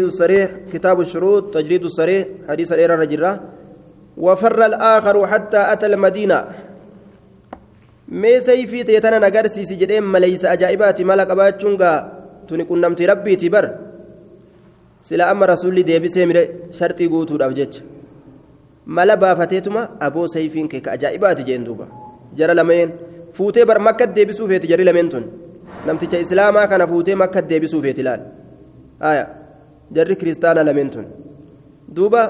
[0.00, 3.40] الصريح كتاب الشروط تجريد الصريح حديث الإيرا رجرة
[4.16, 6.44] وفر الآخر حتى أتى المدينة
[8.08, 11.96] mee sayfii ta'e tana nagarsiisi jedhee maleysa ajaa'ibaati mala qabaachuun gaa
[12.48, 13.64] tuni qunnamti rabbiiti bar
[15.00, 16.42] sila amma rasuulli deebisee mire
[16.78, 17.80] sharxii guutuudhaaf jecha
[18.86, 21.88] mala baafateetuma aboo sayfiin kee ka ajaa'ibaati jeen duuba
[22.38, 22.92] jara lameen
[23.32, 25.24] fuutee bar makka deebisuu feeti jari lameen tun
[25.86, 28.22] namticha islaamaa kana fuutee makka deebisuu feeti laal
[29.00, 29.45] aayaa
[29.92, 31.06] jarri kiristaana lameen tun
[31.96, 32.22] duuba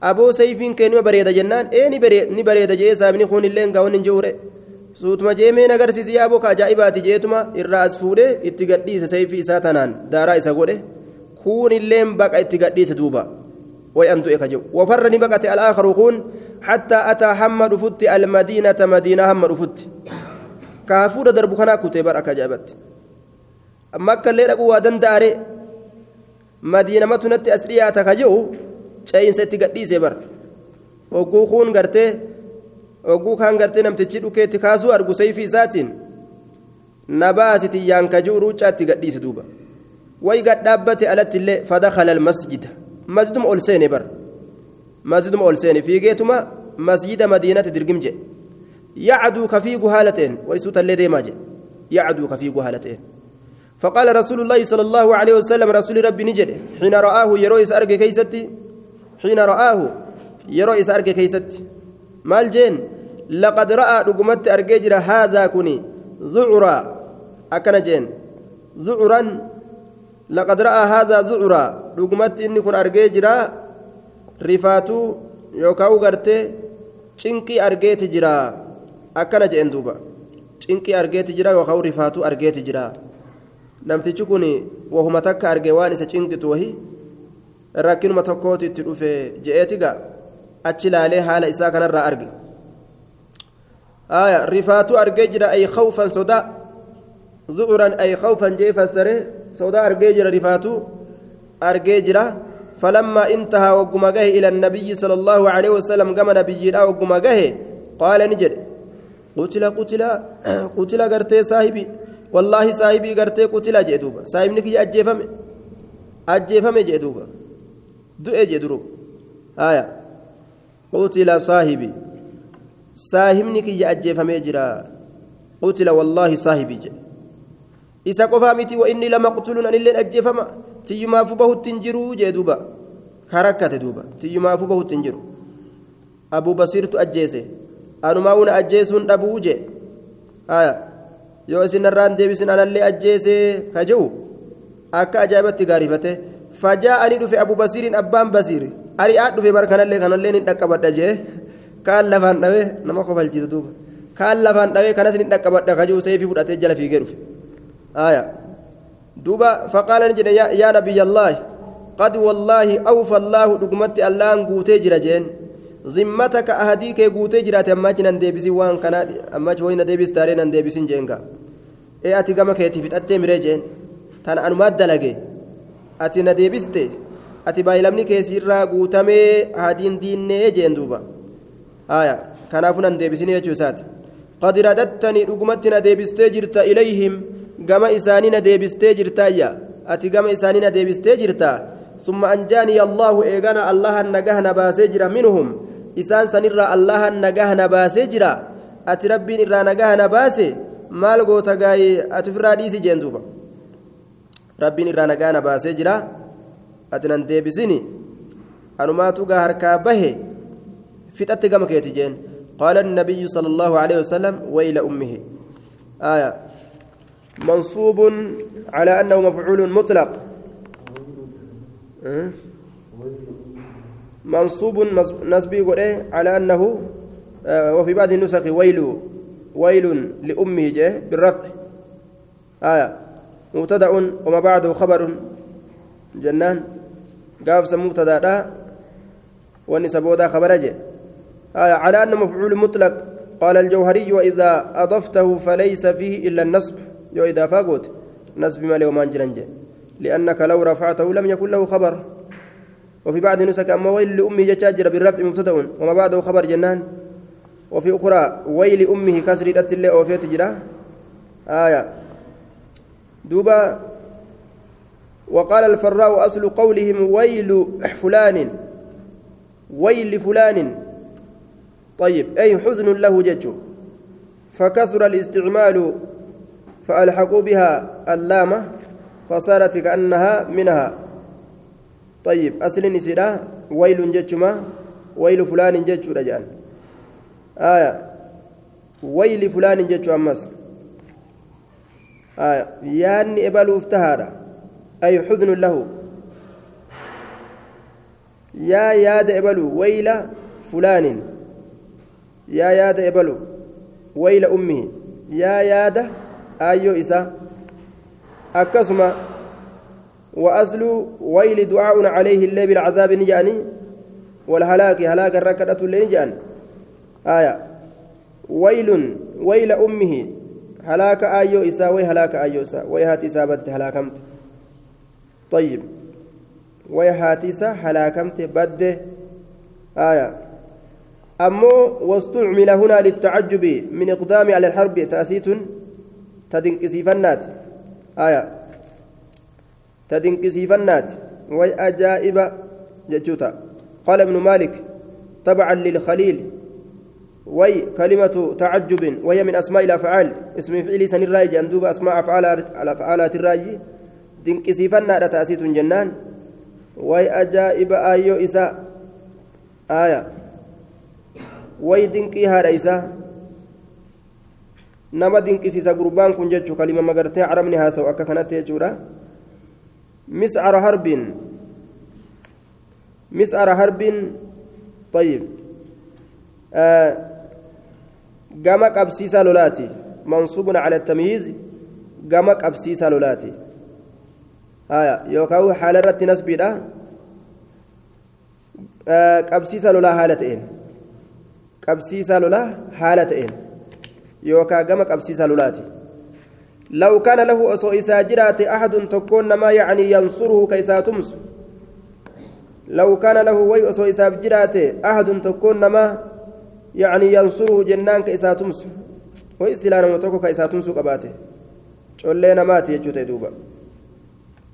[0.00, 1.88] aboo sayfiin kee nima bareeda jennaan ee
[2.36, 4.30] ni bareeda jee saamni kun illee gaawwan hin jirre
[5.00, 9.94] suutuma jeemeen agarsiisi yaaboo ka ajaa'ibaati jeetuma irraa as fuudhee itti gadhiise sayfii isaa tanaan
[10.10, 10.76] daaraa isa godhe
[11.42, 13.26] kuun illee baqa itti gadhiise duuba
[13.94, 16.22] way an du'e ka jiru wafarra ni baqate al'aakaru kun
[16.60, 19.90] hattaa ataa hamma dhufutti almadiinata madiinaa hamma dhufutti
[20.86, 22.74] kaafuudha darbu kanaa kutee bar akka ajaa'ibatti
[26.62, 28.56] madiinamatu natti as dhiyaata ka jiru
[29.04, 30.16] ceeyinsa itti gadhiise bar
[31.12, 32.10] hogguu kuun gartee
[33.10, 35.88] hogguu kaan gartee namtichi dhukeetti kaasuu argu sayfii isaatiin
[37.08, 39.42] na baasiti yaanka jiru ruucaa itti gadhiise duuba.
[40.22, 42.68] Way gad dhaabbate alatti illee fadakala almasjida.
[43.06, 44.02] Masjiduma ol seene bar
[45.04, 45.82] masjiduma ol seene.
[45.82, 46.36] Fiigeetuma
[46.76, 48.18] masjida madiinati dirgim jedhe
[48.96, 51.38] yacduu ka fiigu haala ta'een waysuu tallee deemaa jedhe
[51.90, 52.78] yacduu ka fiigu haala
[53.78, 58.42] فقال رسول الله صلى الله عليه وسلم رسول ربي نجد حين رآه يرويس أرجع كيستي
[59.22, 59.78] حين رآه
[60.48, 61.58] يرويس أرجع كيستي.
[62.24, 62.74] مال جين؟
[63.30, 65.76] لقد رأى رقمت أرججر هذا كني
[66.20, 66.76] زعرا
[67.52, 68.04] أكن جين.
[68.76, 69.20] زعرا
[70.30, 71.64] لقد رأى هذا زعرا.
[71.98, 73.26] رقمت إني كن أرججر
[74.42, 74.98] رفاتو
[75.54, 76.38] يوكاو غرتي
[77.18, 78.54] cinqii argeeti jira
[79.14, 79.94] akkana jeen duuba
[80.62, 82.92] cinqii argeeti jira yookaan rifaatu argeeti jira
[83.86, 84.44] namtichi kun
[84.90, 86.74] wahuma takka arge waan isa cinqitu wahi
[87.74, 89.96] rakkinuma tokkooti itti dhufe je'eetiga
[90.64, 92.28] achi laalee haala isaa kanarraa arge
[94.08, 96.38] aya rifaatu argee jira ay khawfan soda
[97.50, 99.14] zucuran ay khawfan jee fassare
[99.58, 100.82] soda argee jira rifaatu
[101.60, 102.24] argee jira
[102.78, 107.38] فلما انتهى وقم جه إلى النبي صلى الله عليه وسلم قام نبي وقم جه
[107.98, 108.52] قال نجد
[109.38, 110.02] قتل قتل
[110.78, 111.84] قتل قرتي صاحبي
[112.32, 115.18] والله صاحبي قرتي قتل جدوبا صاحبني كي أجفم
[116.28, 117.24] أجفم جدوبا
[118.24, 118.82] دؤ جدروب
[119.58, 119.84] آية
[120.92, 121.90] قتل صاحبي
[122.94, 124.66] صاحبني كي أجفم جرا
[125.62, 127.08] قتل والله صاحبي جد
[128.10, 130.46] isa qofaa miti wainni lamaqtulun anilleen ajjeefama
[130.88, 132.56] tiyyumaafu bahutti hin jiru jee duuba
[133.30, 135.20] karakkate duuba tiyyumaafu bahutti hin jiru
[136.30, 137.46] abuu basiirtu ajjeese
[138.02, 139.58] anumaa'una ajjeesuun dhabuu jee
[140.46, 140.87] haya
[141.52, 143.34] yoo isinarraan deebisin anallee ajjeese
[143.74, 144.04] ka jehu
[145.00, 146.10] akka ajaa'ibatti gaarifate
[146.62, 148.68] fajaa'anii dhufe abuu basiiriin abbaan basiiri
[149.04, 151.12] ari'aa dhufe bar kanallee ni dhaqqabadha jee
[151.86, 153.70] kaan lafaan dhawee nama kofalchiisa duuba
[154.20, 157.16] kaan lafaan dhawee kanas ni dhaqqabadha ka jehu seefii fudhatee jala fiigee dhufe
[157.98, 158.34] آية
[159.16, 161.42] دوبا فقال نجد يا, يا نبي الله
[161.98, 163.48] قد والله أوفى الله
[165.87, 168.93] دقمت اللان قوتي جرجين ذمتك أهديك قوتي جرات أما جنان ديبسي وان كان
[169.35, 171.17] أما جوين ديبس تارين أن ديبسين جينكا
[172.05, 173.61] إيه أتي كما كيتي في أتي مريجين
[174.25, 175.13] تانا أنو ماد دلقي
[176.01, 176.85] أتي نديبستي
[177.47, 179.19] أتي بايلمني كيسيرا قوتمي
[179.55, 180.99] هادين ديني جين دوبا
[181.91, 182.15] آية
[182.51, 183.77] كنافنا ديبسين يجوسات
[184.41, 187.13] قد رددتني دقمتنا ديبستي جرت إليهم
[187.59, 189.55] gama isaanii na deebistee jirtaayya
[189.87, 191.61] ati gama isaanii na deebistee jirta
[192.05, 195.53] summa anjaanii allaahu eegana allahan nagaha na baasee jira minhum
[196.02, 198.30] isaan sanirraa allahan nagaha na baasee jira
[198.92, 200.46] ati rabbiin irraa nagaha na baase
[201.02, 203.20] maal goota gaayee ati ofirraa dhiisi jeen duuba
[204.64, 205.94] rabbiin irraa nagaha na baasee jira
[206.94, 207.78] ati nan deebisini
[208.78, 210.10] anumaatu gaa harkaa bahe
[211.16, 212.14] fixatti gama keeti jeen
[212.60, 215.12] qaala النبي صلى الله عليه وسلم ويل أمه
[216.02, 216.30] آية
[217.48, 217.98] منصوب
[218.76, 220.10] على أنه مفعول مطلق
[224.28, 224.76] منصوب
[225.24, 225.60] نسبي
[226.12, 226.78] على أنه
[227.48, 228.78] وفي بعض النسخ ويل
[229.54, 231.48] ويل لأمه جه بالرفع.
[232.62, 232.96] آية.
[233.54, 233.88] مبتدأ
[234.26, 235.14] وما بعده خبر.
[236.14, 236.56] جنان.
[237.48, 238.46] قاف مبتدأ
[239.68, 240.74] والنسبودا خبر جه
[241.56, 241.72] آية.
[241.72, 242.94] على أنه مفعول مطلق.
[243.40, 246.74] قال الجوهري وإذا أضفته فليس فيه إلا النصب.
[247.12, 247.90] يو إذا فاقوت
[248.36, 249.40] نسب ما له مانجرنج
[250.00, 252.04] لأنك لو رفعته لم يكن له خبر.
[253.08, 255.52] وفي بعض نسك أما ويل لأمه جاجر بالرفع مبتدأ.
[255.52, 256.82] وما بعده خبر جنان.
[257.70, 260.54] وفي أخرى ويل أمه كسر الله أو في تجرى.
[261.48, 261.88] آية.
[263.24, 263.80] دوبا.
[265.28, 267.66] وقال الفراء أصل قولهم ويل
[268.02, 268.48] فلان.
[269.72, 270.74] ويل فلان.
[271.98, 272.38] طيب.
[272.38, 273.48] أي حزن له جج.
[274.52, 275.94] فكثر الاستعمال
[276.88, 278.64] فألحقوا بها اللامة
[279.30, 281.07] فصارت كأنها منها.
[282.24, 284.62] طيب أصل نسيرا ويل ججما
[285.16, 286.42] ويل فلان جج رجال.
[287.58, 288.10] آية
[289.02, 290.50] ويل فلان جج أمس.
[292.38, 294.32] آية ياني إبلوف تهارا
[295.04, 295.86] أي حزن له.
[298.54, 300.10] يا ياد إبلو ويل
[300.72, 301.22] فلان.
[302.48, 303.36] يا ياد إبلو
[304.16, 304.88] ويل أمه.
[305.30, 306.06] يا ياد
[306.60, 307.32] آيو إسا.
[308.54, 309.12] أكسما
[310.34, 313.64] وأصل ويل دعاء عليه الليل بالعذاب نجاني
[314.48, 316.34] والهلاك هلاك الركضة اللي نجان
[317.26, 317.66] آية.
[318.48, 320.26] ويل ويل أمه.
[320.84, 322.82] هلاك آيو إسا وي هلاك آيو إسا.
[322.82, 324.22] وي هاتي إسا بد هلاكمت.
[325.50, 325.82] طيب.
[326.90, 328.98] وي هاتي إسا هلاكمت بد
[329.98, 330.36] آية.
[331.40, 335.46] أمو واستعمل هنا للتعجب من إقدام على الحرب تأسيت
[336.50, 337.44] تدنكسيفنات.
[338.18, 338.57] آية.
[340.08, 341.10] تدنكسيفنات
[341.50, 342.52] وي أجائب
[343.10, 343.50] جتوتا.
[344.06, 344.74] قال ابن مالك
[345.44, 346.50] تبعا للخليل
[347.46, 350.32] وي كلمة تعجب وهي من أسماء الأفعال.
[350.58, 352.44] اسم فعل سن الراج أندوب أسماء أفعال
[352.82, 353.62] الأفعالات الراج
[354.46, 356.12] دنكسيفنا تأسيت جنان.
[356.96, 358.84] وي أجائب آيو إساء
[359.90, 360.20] آية.
[361.82, 363.18] وي دنكي هذا إساء
[365.08, 369.00] nama dinqisiisa gurbaan kun jechuu kalima magartee carabni haasa'u akka kanatti jechuudha
[370.30, 371.34] miscara harbiin
[373.30, 374.36] miscara harbiin
[375.12, 375.42] طيب
[376.74, 377.28] آه
[378.64, 379.90] gama qabsiisaa lolaati
[380.24, 381.44] mansuubun cala التمyiiz
[382.28, 383.52] gama qabsiisaa lolaati
[384.88, 386.68] haya yookaan haala irratti nasbiidha
[389.50, 390.62] qabsiisa lolaa haala ta'een
[391.86, 392.66] qabsiisaa lolaa
[393.00, 393.52] haala ta'een
[394.42, 394.86] yookaan
[396.90, 401.34] لو كان له أصو إساجرات أحد تكون ما يعني ينصره كيسا تمس.
[402.88, 406.18] لو كان له وي أصو إساجرات أحد تكون ما
[406.94, 408.86] يعني ينصره جنان كإسا تمس.
[409.60, 411.30] وإسلا نما توكو كإسا تمس قباته
[412.22, 413.50] collee namaati jechuute duuba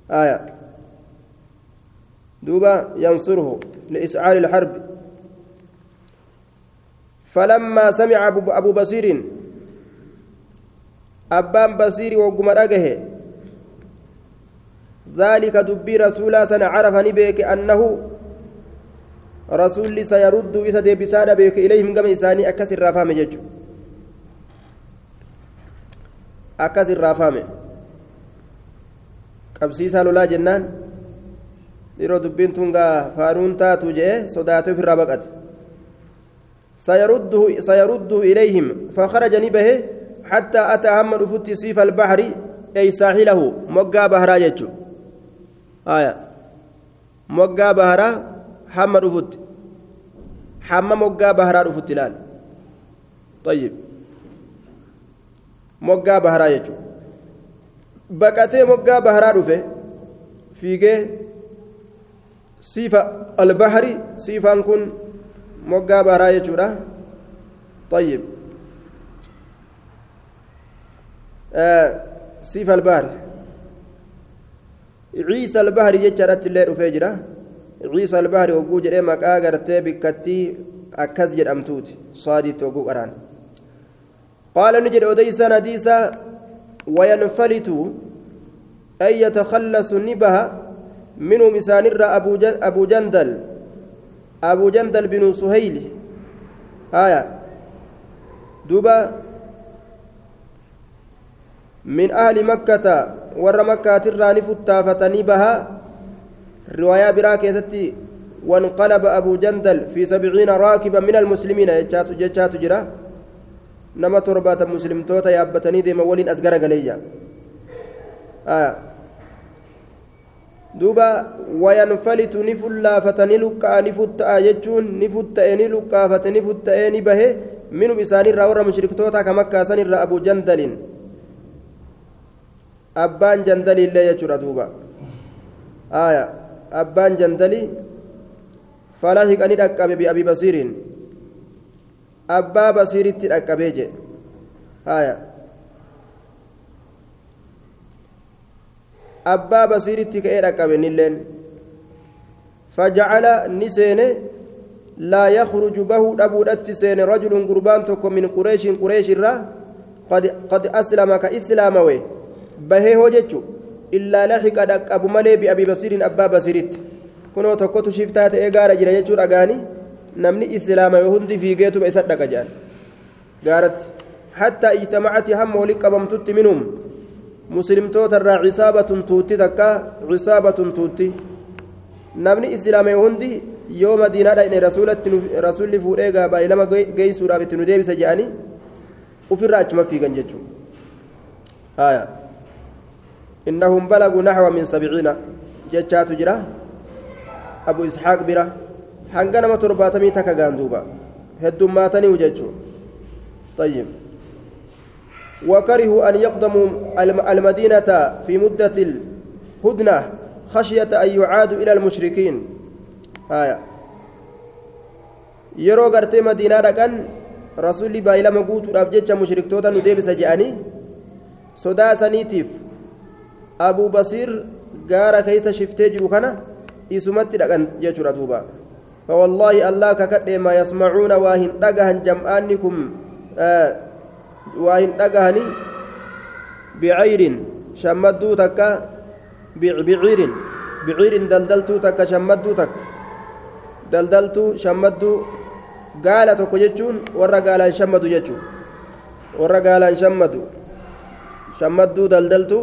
[0.08, 0.40] aya
[2.42, 4.80] duuba yansurhu liiscaari ilharbi
[7.34, 9.24] فلما سمع أبو بصير
[11.38, 12.86] أبان بصير وقم رقه
[15.16, 17.80] ذلك دبي رسولا سنة عرف نبيك أنه
[19.44, 23.38] isa deebisaadha beeke ilayhim gama isaanii akkas irraa faame jechu
[26.66, 27.44] akkas irraa faame
[29.60, 30.64] qabsiisaa lolaa jennaan
[32.00, 35.28] yeroo dubbiin tun gaa faaruun taatu jee sodaatee ofirraa baqate
[36.76, 38.66] سيرده سيرده إليهم
[38.96, 39.68] فخرج نبه
[40.30, 42.20] حتى أتى هم رفت سيف البحر
[42.76, 44.68] أي ساحله مقا بهرا يجو
[45.88, 46.14] آية
[47.28, 48.34] مقا بهرا
[48.74, 49.38] dhufutti
[50.68, 52.14] hamma moggaa baharaa dhufutti ilaal
[53.44, 53.72] طيب
[55.88, 56.82] moggaa baharaa jechuudha
[58.20, 59.56] baqatee moggaa baharaa dhufe
[60.60, 60.98] fiigee
[62.70, 63.00] siifa
[63.44, 63.92] albahari
[64.26, 64.82] siifaan kun
[65.74, 66.68] moggaa baharaa jechuudha
[67.90, 68.20] طيب
[71.54, 72.00] آه
[72.42, 73.10] سيف البحر
[75.16, 77.18] عيسى البحر يجرت الليل رفيجره
[77.92, 80.56] ciisa albahri hogguu jedhee maqaa gartee bikkattii
[81.04, 83.10] akkas jedhamtuuti saadiitti hogguu qaraan
[84.56, 85.96] qaala ni jedhe odeysan hadiisa
[86.98, 87.76] wayanfalitu
[89.06, 90.42] an yatakhallasu ni baha
[91.30, 92.12] minhum isaanirra
[92.68, 93.30] abu jandal
[94.52, 95.84] abu jandal binu suhayli
[96.92, 97.20] haya
[98.68, 98.96] duba
[101.84, 102.96] min ahli makkata
[103.36, 105.52] warra makkaatirraa ni futtaafatanii baha
[106.72, 107.94] رواية برا كيستي
[108.46, 112.78] وانقلب أبو جندل في سبعين راكبا من المسلمين جتشات جتشات جرا
[113.96, 116.96] نما تربات مسلم توتا يابتني ديما ولين أزقر قليا
[118.48, 118.74] آه
[120.74, 126.90] duuba wayanfalitu ni fullaafata ni luqqa'a ni futta'a jechuun ni futta'e ni luqqaafate ni futta'e
[126.90, 127.28] ni bahe
[127.70, 130.18] minum isaanirraa warra mushriktoota ka makkaasanirra abu
[132.94, 134.66] abbaan jandaliillee jechuudha duuba
[136.02, 136.28] aayaa
[136.82, 137.70] abbaan jandalii
[139.00, 140.70] falahiqa ni dhaqqabe bi'abi basiiriin
[142.38, 143.92] abbaa basiiritti dhaqqabee jedhe
[144.88, 145.14] haya
[149.34, 151.16] abbaa basiiritti ka'ee dhaqqabe nilleen
[152.74, 153.26] فجعل
[153.58, 154.00] نسين
[154.98, 159.32] لا يخرج به أبودت سين رجل قربان تكو من قريش قريش الرا
[160.10, 161.74] قد قد أسلم كإسلام
[162.64, 163.40] وي به هوجتشو
[163.96, 166.72] إلا لحق دك أبو ملي بأبي بصير أبا بصيرت
[167.34, 169.56] كنو تكو تشفتات إيقار جرى يجور أغاني
[170.22, 172.46] نمني إسلام يهندي في جيتو بإسد جان
[173.46, 173.78] قالت
[174.40, 176.58] حتى اجتمعت هم ولك أبمتت منهم
[177.56, 179.68] مسلم توتر عصابة توتي تكا
[180.10, 181.08] عصابة توتي
[182.16, 183.42] namni islaame hundi
[183.82, 184.60] yoo madiinaadha inni
[185.46, 186.66] rasuulli fuudhee gaabaa lama
[186.98, 188.28] geessuudhaaf itti nu deebisa jedhanii
[189.30, 191.90] ofirraa achuma fiigan jechuudha
[193.46, 195.16] balaguu naxwa min sabciina
[195.70, 196.44] jechaatu jira
[197.66, 198.52] abu isxaaq bira
[199.12, 200.84] hanga nama torbaatamii takka gaanduuba
[201.40, 202.64] heddummaataniihu jechuudha
[203.58, 203.86] طيب
[205.46, 206.66] وكرهوا أن يقدموا
[207.32, 207.88] المدينة
[208.26, 208.72] في مدة
[209.62, 210.10] الهدنة
[210.48, 212.46] خشية أن يعادوا إلى المشركين
[213.30, 213.58] آية
[215.54, 216.92] yeroo gartee madiinaa dhaqan
[217.66, 220.54] rasuulli baay'ilama guutuudhaaf jecha mushriktoota nu deebisa je'anii
[221.64, 222.48] sodaa saniitiif
[223.58, 224.30] abuu basiir
[224.88, 226.42] gaara keessa shiftee jiru kana
[226.90, 228.40] isumatti dhaqan jechuudha duuba
[229.04, 232.74] فوالله الله ككدي ما يسمعون واهن دغهن جمعانكم
[233.36, 233.70] آه
[234.56, 235.44] واهن دغهني
[236.80, 237.22] بعير
[237.76, 238.68] شمدوا تكا
[239.60, 240.20] بعير
[240.88, 242.80] بعير دلدلتو تكا شمدوا تكا
[243.92, 245.16] دلدلتو شمدوا
[246.02, 248.40] gaala tokko jechuun warra gaalaan shammadu jechuun
[249.38, 250.40] warra gaalaan shammadu
[251.58, 252.58] shammadduu daldaltu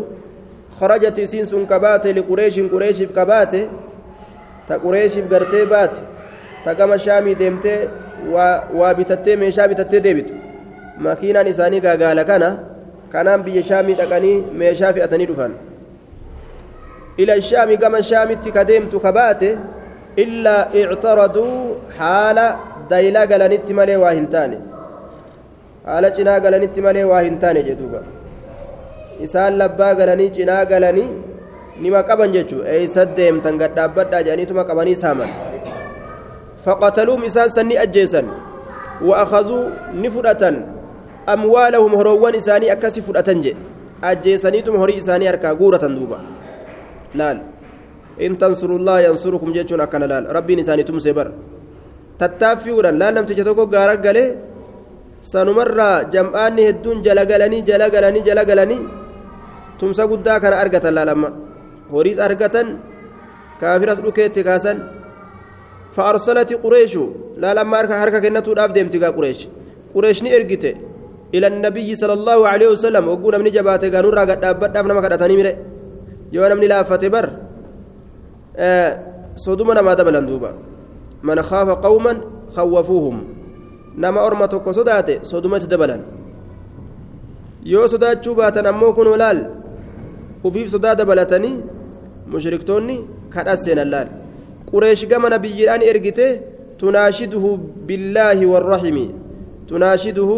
[0.80, 3.70] خرجت isiin sun kabaate liqureeshin qureeshiif kabaate
[4.68, 6.00] ta qureeshiif gartee baate
[6.66, 7.90] ta gama shaamii deemtee
[8.80, 10.34] waa bitattee meeshaa bitattee deebitu
[10.98, 12.50] makiinaan isaanii gaagaala kana
[13.13, 15.54] kanaan biyya shaamii dhaqanii meeshaa fe'atanii dhufan
[17.18, 19.50] ila shaamii gama shaamitti ka deemtu kabaate
[20.24, 21.54] illaa ictaraduu
[22.00, 22.46] haala
[22.90, 24.58] daylaa galanitti malee waa hin taane
[25.86, 26.10] haala
[29.20, 31.10] isaan labbaa galanii cinaa galanii
[31.82, 32.70] nima qaban jechuudha.
[32.70, 35.30] Eeysa deemtan gadhaabbadhaa jedhaniituma qabanii saaman.
[36.65, 38.27] Faqataluum isaan sanni ajjeesan.
[39.01, 39.65] Wa'akazuu
[40.01, 40.63] ni fudhatan.
[41.27, 43.58] Amwaalahum horoowwan isaanii akkasi fudhatan jedhe
[44.01, 46.20] ajjeesaniituma horii isaanii harkaa guuratan duuba.
[47.15, 47.38] Laal.
[48.18, 50.25] In tansurullaha yansurukum jechuun akkana laal.
[50.38, 51.32] Rabbiin isaanii tumsee bara.
[52.18, 54.30] Tattaaffiidhaan laal namticha tokko gaara galee
[55.22, 58.82] sanumarraa jam'aanni hedduun jala galanii jala galanii jala galanii
[59.82, 61.30] tumsa guddaa kana argatan laalamma
[61.94, 62.68] horiis argatan
[63.62, 64.78] kaafiras dhukeetti kaasan
[65.96, 67.04] fa'aarsalati qureeshu
[67.44, 69.42] laalamma harka kennatuudhaaf deemti gaa qureesh
[69.94, 70.72] qureesh ni ergite
[71.36, 75.54] ila nabiyyi sallallahu alaihi wasallam ogguu namni jabaate gaanurraa gadhaabbadhaaf nama kadhatanii mire
[76.36, 77.26] yoo namni laaffate bar
[79.46, 80.52] soduma namaa dabalan duuba
[81.24, 82.22] من خاف قوما
[82.56, 83.24] خوفوهم
[83.98, 86.02] نما أرمى tokko sodaate sodumatti dabalan
[87.64, 89.40] yoo sodaachuu baatan ammoo kun laal
[90.48, 91.55] ufiif sodaa dabalatanii
[92.33, 92.98] mushriktoonni
[93.33, 94.10] kadhas seenan laal
[94.69, 96.27] qureesh gama nabiyyiidhaan ergite
[96.81, 97.50] tunaashiduhu
[97.88, 99.05] billaahi warrahimi
[99.69, 100.38] tunaashiduhu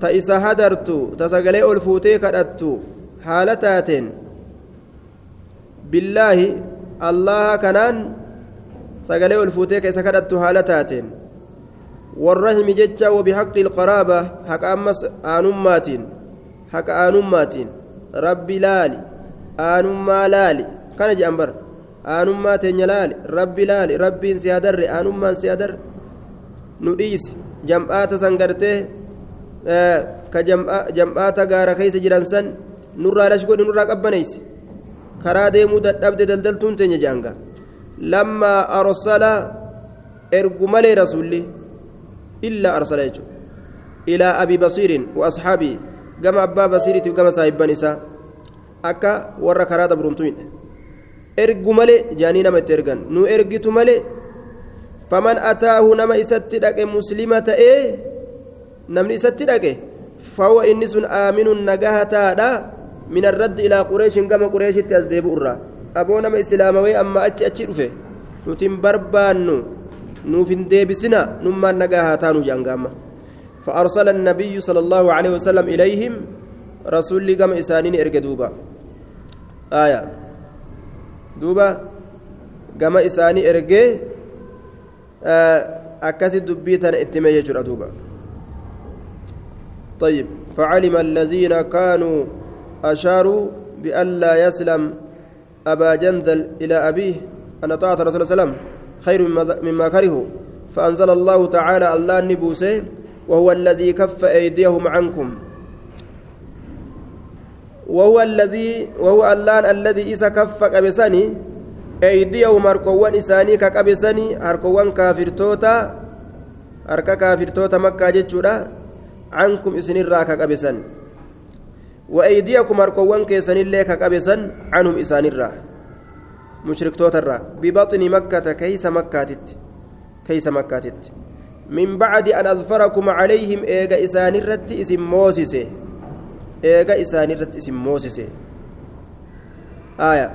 [0.00, 2.70] ta isa hadartu ta sagalee ol fuutee kadhattu
[3.26, 4.06] haala taateen
[5.90, 6.48] billaahi
[7.10, 7.96] allaha kanaan
[9.08, 11.06] sagalee ol fuutee keessa kadhattu haala taateen
[12.26, 14.18] warrahimi jecha wabihaqi ilqaraaba
[14.50, 15.00] haqa ammas
[15.34, 16.02] aanummaatiin
[16.72, 17.68] haqa aanummaatiin
[18.12, 18.98] rabbi laali
[19.58, 20.64] aanummaa laali
[20.98, 21.54] kana jedhan bara.
[22.04, 25.78] Aanummaa teenya laali rabbi laali rabbiin si hadarre aanummaan si hadarre.
[26.80, 27.36] Nu dhiisi
[27.68, 28.86] jam'aata san gartee
[29.66, 29.98] eh,
[30.30, 30.42] ka
[30.96, 32.54] jam'aata gaara keessa jiran san
[32.96, 34.38] nurraa lash godhi nurraa qabbaneyse
[35.22, 37.34] karaa deemuu dadhabde daldaltuun teenya jaanga
[38.12, 39.32] lammaa arsala
[40.38, 41.40] ergu malee rasulli
[42.42, 43.34] illaa arsala jechuudha.
[44.06, 45.76] Ilaa abi basiirin wa asxaabii
[46.24, 48.00] أرسل يجو إلى أبي بصير وأصحابه كما أبا بصير كما صاحب نساء
[48.84, 50.34] أكا ورا كرادا برمتوين
[51.38, 54.02] إرجمالي جانينا مترجن نو إرجتو مالي
[55.10, 57.96] فمن أتاه نما إستدك مسلمة إيه
[58.88, 59.64] نمني إستدك
[60.18, 62.72] فهو إنس آمن نجاها تادا
[63.10, 65.58] من الرد إلى قريش كما قريش تزديب أرى
[65.94, 67.90] aboo nama islaamawee amma achi achi dhufe
[68.46, 69.64] nuti hin barbaannu
[70.24, 73.07] nuuf hin deebisina nummaan nagaa haa taanu jedhan gaamma.
[73.68, 76.12] فأرسل النبي صلى الله عليه وسلم إليهم
[76.88, 78.48] رسول كما إسانين إرجع دوبا.
[79.68, 80.08] آية.
[81.36, 81.68] دوبا.
[82.80, 83.84] كما إساني إرجع
[86.00, 87.88] أكاسي دبيتا إتمي يجرى دوبا.
[90.00, 90.26] طيب.
[90.56, 92.18] فعلم الذين كانوا
[92.84, 93.42] أشاروا
[93.84, 94.82] بألا يسلم
[95.66, 97.14] أبا جندل إلى أبيه
[97.64, 98.52] أن طاعة رسول الله صلى الله عليه وسلم
[99.04, 99.20] خير
[99.62, 100.26] مما كرهوا.
[100.72, 102.82] فأنزل الله تعالى الله نبوسه
[103.28, 105.28] وهو الذي كف أيديهم عنكم.
[107.88, 111.24] وهو الذي وهو اللان الذي إذا كف كبسني
[112.04, 115.74] أيديهم هركوان إساني ككبسني هركوان كافر توتا
[116.88, 118.54] هركا كافر توتا مكة جتشورا
[119.32, 120.76] عنكم إسنين راكا كبسن
[122.08, 124.40] وأيديكم هركوان كيسن اللي ككبسن
[124.72, 125.52] عنهم إسانين را.
[126.64, 127.36] مشرك توتا را.
[127.60, 129.56] ببطن مكة كيس مكاتت
[130.26, 131.00] كيس مكاتت
[131.68, 135.66] من بعد أن أظفركم عليهم إيغا إسانين رت إسم موسسه
[136.62, 138.26] eega isaanirratti isin moosise
[139.98, 140.30] aya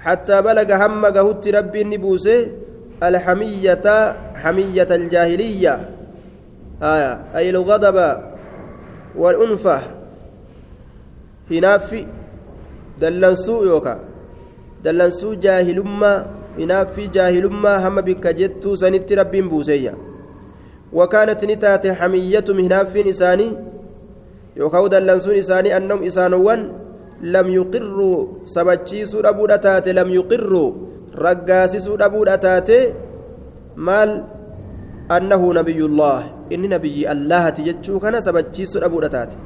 [0.00, 2.48] حتى بلغ هم قهوت ربي نبوسه
[3.02, 3.84] الحمية
[4.34, 5.74] حمية الجاهلية.
[6.82, 7.12] آية.
[7.36, 7.96] أي الغضب
[9.16, 9.80] والأنفة.
[11.50, 12.06] هنافي.
[13.00, 13.94] دلنسو يوكا.
[14.84, 16.26] دلنسو جاهلما
[16.58, 19.94] هنافي جاهلما هم بك جتو سنت ربي بوسيا
[20.92, 23.48] وكانت نتات حمية هنافي نساني
[24.56, 26.62] yookaan dallansuun isaanii annahum isaanowwan
[27.34, 30.68] lam yuqirruu sabachiisuu dhabuudha taate lam yuqirruu
[31.24, 32.78] raggaasisuu dhabuudha taate
[33.88, 34.12] maal
[35.16, 39.36] annahu nabiyyullah inni nabiyyi allahati jechuu kana sabachiisuu dhabuudha taate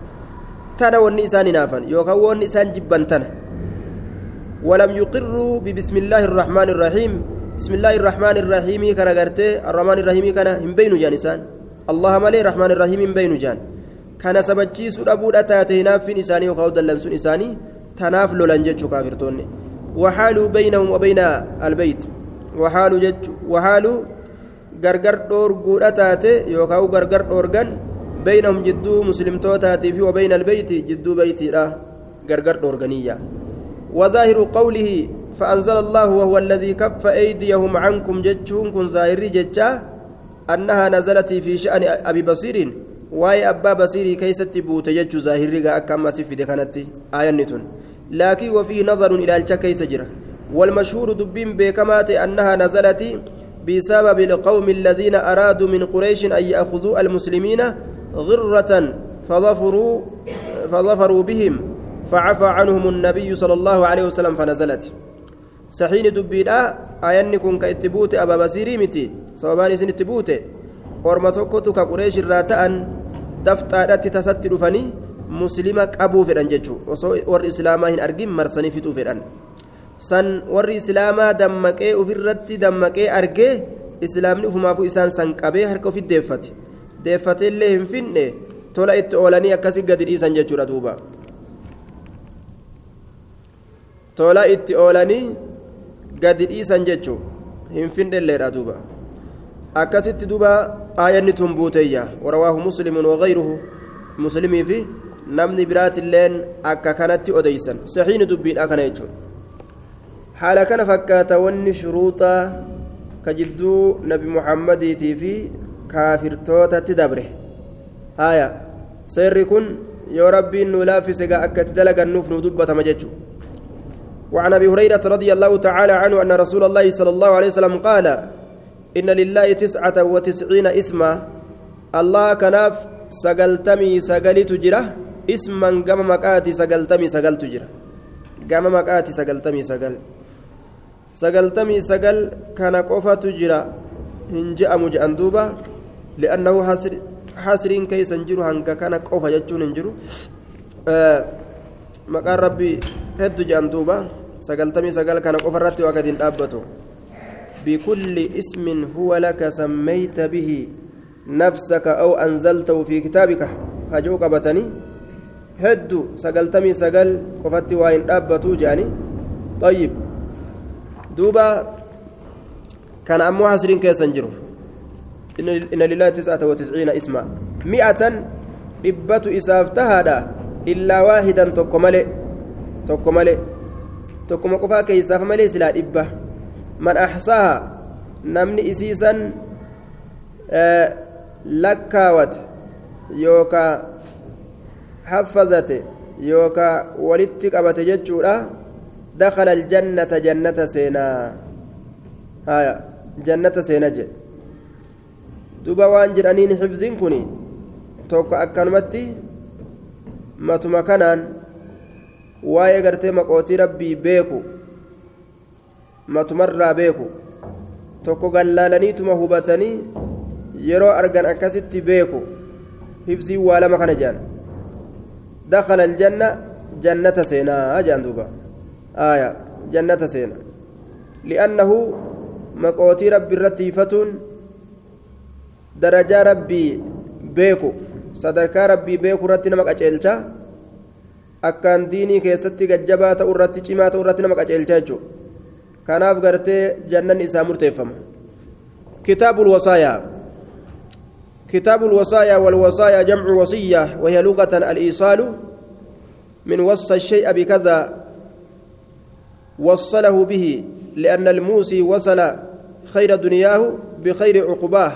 [0.81, 3.27] tana wanni isaan hinaafan yookaan wanni isaan jibban tana
[4.65, 7.13] ولم يقروا ببسم الله الرحمن الرحيم
[7.59, 11.39] بسم الله الرحمن الرحيم كان غرتي الرحمن الرحيم كان هم بين جانسان
[11.93, 13.59] الله مالي الرحمن الرحيم هم بين جان
[14.25, 17.49] kana sabachiisuu dhabuudha taate hinaaffiin isaanii yookaan dallansuun isaanii
[17.99, 19.45] tanaaf lolan jechuu kaafirtoonni
[20.03, 21.27] waxaaluu baynahum wabayna
[21.69, 22.07] albayt
[22.63, 23.97] waxaaluu jechu waxaaluu
[24.85, 27.77] gargar dhoorguudha taate yookaan gargar dhoorgan
[28.29, 31.65] baynahum jidduu muslimtootaatii fi wabayna albayti jidduu baytiidha
[32.31, 33.19] gargar dhoorganiyya
[33.95, 35.09] وظاهر قوله
[35.39, 39.83] فأنزل الله وهو الذي كف أيديهم عنكم جتشون كن ظاهري جتشا
[40.51, 42.57] أنها نزلت في شأن أبي بصير.
[43.15, 47.63] basiirii keeysatti buute jechuu zaahirrigaa akka amma si fide kanatti aayanni tun
[48.11, 50.07] laakiin wafii nadarun ilaalcha keeysa jira
[50.55, 53.03] والمشهور دبين بكمات أنها نزلت
[53.67, 57.61] بسبب القوم الذين أرادوا من قريش أن يأخذوا المسلمين
[58.15, 58.95] غرة
[59.29, 60.01] فظفروا
[60.71, 61.74] فظفروا بهم.
[62.11, 64.93] فعفى عنهم النبي صلى الله عليه وسلم فنزلت
[65.71, 66.59] سحين دبيدا
[67.05, 70.31] آيانكم كاتبوت أبا بصيري متي سببان سن اتبوت
[71.05, 72.73] tokkotu ka qureesh irraa ta'an
[73.45, 74.93] dafxaadhatti tasatti dhufanii
[75.29, 79.21] muslima qabuu fedhan jechuun osoo warri islaamaa hin argin marsanii fixuu fedhan
[79.99, 83.53] san warri islaamaa dammaqee ofirratti dammaqee argee
[84.01, 86.49] islaamni ufumaafuu isaan san qabee harka ofit deeffate
[87.05, 88.25] deeffatee illee hin finne
[88.73, 89.53] tola itti oolanii
[94.15, 95.25] tola itti oolanii
[96.23, 97.19] gadi dhiisan jechuun
[97.77, 98.75] hin finne illeedha duuba.
[99.83, 100.51] Akkasitti duuba
[101.05, 102.05] aayanni tun buuteeyya.
[102.25, 103.59] Warawaahu muslimun wagayruhu
[104.19, 104.79] muslimii fi
[105.39, 107.83] namni biraatilleen akka kanatti odeysan.
[107.95, 109.11] Saxiini dubbiidha kana jechuun.
[110.41, 112.53] Haala kana fakkaata wanni shuruuxaa
[113.25, 115.35] ka jidduu nabi muhammadiitii fi
[115.89, 117.27] kaafirtootatti dabre.
[118.17, 118.49] Haya
[119.07, 119.67] seerri kun
[120.15, 123.11] yoo rabbiin nu laaffise gaa akka itti dalagannuuf nu dubbatama jechuu
[124.35, 128.07] وعن أبي هريرة رضي الله تعالى عنه أن رسول الله صلى الله عليه وسلم قال
[128.99, 131.11] إن لله تسعة وتسعين إسما
[131.95, 132.75] الله كناف
[133.25, 134.83] سقلتمي سقلت جرة
[135.31, 137.69] إسما قام مكاتي سقلتمي سقلت جرة.
[138.51, 139.95] قام مكاتي سقلتمي سقل.
[141.15, 142.17] سقلتمي سقل
[142.59, 143.61] كان قفة جرة.
[144.35, 145.45] إن جاء مجأندوبة
[146.19, 146.93] لأنه حسر
[147.45, 149.91] حسرين كيس انجرو هنك كان قفة جتشون انجرو.
[150.89, 151.21] آه
[152.09, 152.73] مقام ربي
[153.21, 156.63] هد جأندوبة سقلتمي سقل كان قفة رتي وقت دابته
[157.67, 160.51] بكل اسم هو لك سميت به
[161.29, 163.43] نفسك أو أنزلته في كتابك
[163.93, 164.65] هجوك بتني
[165.65, 167.09] هدو سقلتمي سقل
[167.45, 168.87] قفت وين أبتو جاني
[169.61, 169.93] طيب
[171.17, 171.47] دوبا
[173.07, 174.31] كان أمو حسرين كيسنجرو
[175.41, 175.47] إن,
[175.91, 177.23] لله تسعة وتسعين اسما
[177.65, 178.03] مئة
[178.87, 180.35] إبت إسافتها
[180.69, 182.03] إلا واحدا تقملي
[182.89, 183.54] تقملي تقم
[184.33, 186.07] قفا كيساف ملي سلا إبه
[186.81, 187.55] من أحصاها
[188.25, 189.13] نمني إسيسا
[190.51, 190.89] آه
[191.47, 192.35] لكاوت
[193.11, 193.65] يوكا
[195.05, 195.71] حفظت
[196.21, 198.35] يوكا ولدتك أبت جتشورا
[199.21, 201.07] دخل الجنة جنة سينا
[202.49, 202.75] هايا
[203.27, 204.07] جنة سينا جي
[205.65, 207.23] دوبا وان جرانين حفظين كوني
[208.09, 209.05] توكا أكنمتي
[210.39, 211.44] matuma kanaan
[212.45, 214.39] waa'ee gartee maqootii rabbii beeku
[216.17, 217.07] matumarraa beeku
[218.05, 219.75] tokko gallaalaniituma hubatanii
[220.69, 222.21] yeroo argan akkasitti beeku.
[223.07, 224.19] Hibsii waa lama kana jedhan
[225.53, 226.29] dakhala aljanna
[226.85, 228.27] jannata seenaa jedhan duuba.
[228.97, 229.29] Aaya
[229.73, 230.37] jannata seena
[231.25, 231.77] li'annahu
[232.65, 234.15] maqootii rabbi irratti hifatuun
[235.81, 236.81] darajaa rabbii
[237.37, 237.73] beeku.
[238.23, 240.13] Sadarkaa rabbii beeku irratti nama qaceelcha
[241.51, 245.07] akkaan diinii keessatti gajjabaa ta'u irratti cimaa ta'u irratti nama qaceelcha jechuudha
[245.87, 247.95] kanaaf gartee jannan isaa murteeffama
[249.07, 249.99] kitaabul wasaayaa
[251.55, 255.33] كتاب الوصايا والوصايا جمع وصية وهي لغة الإيصال
[256.47, 258.05] من وصى الشيء بكذا
[259.59, 260.65] وصله به
[260.97, 262.37] لأن الموسي وصل
[262.85, 264.93] خير دنياه بخير عقباه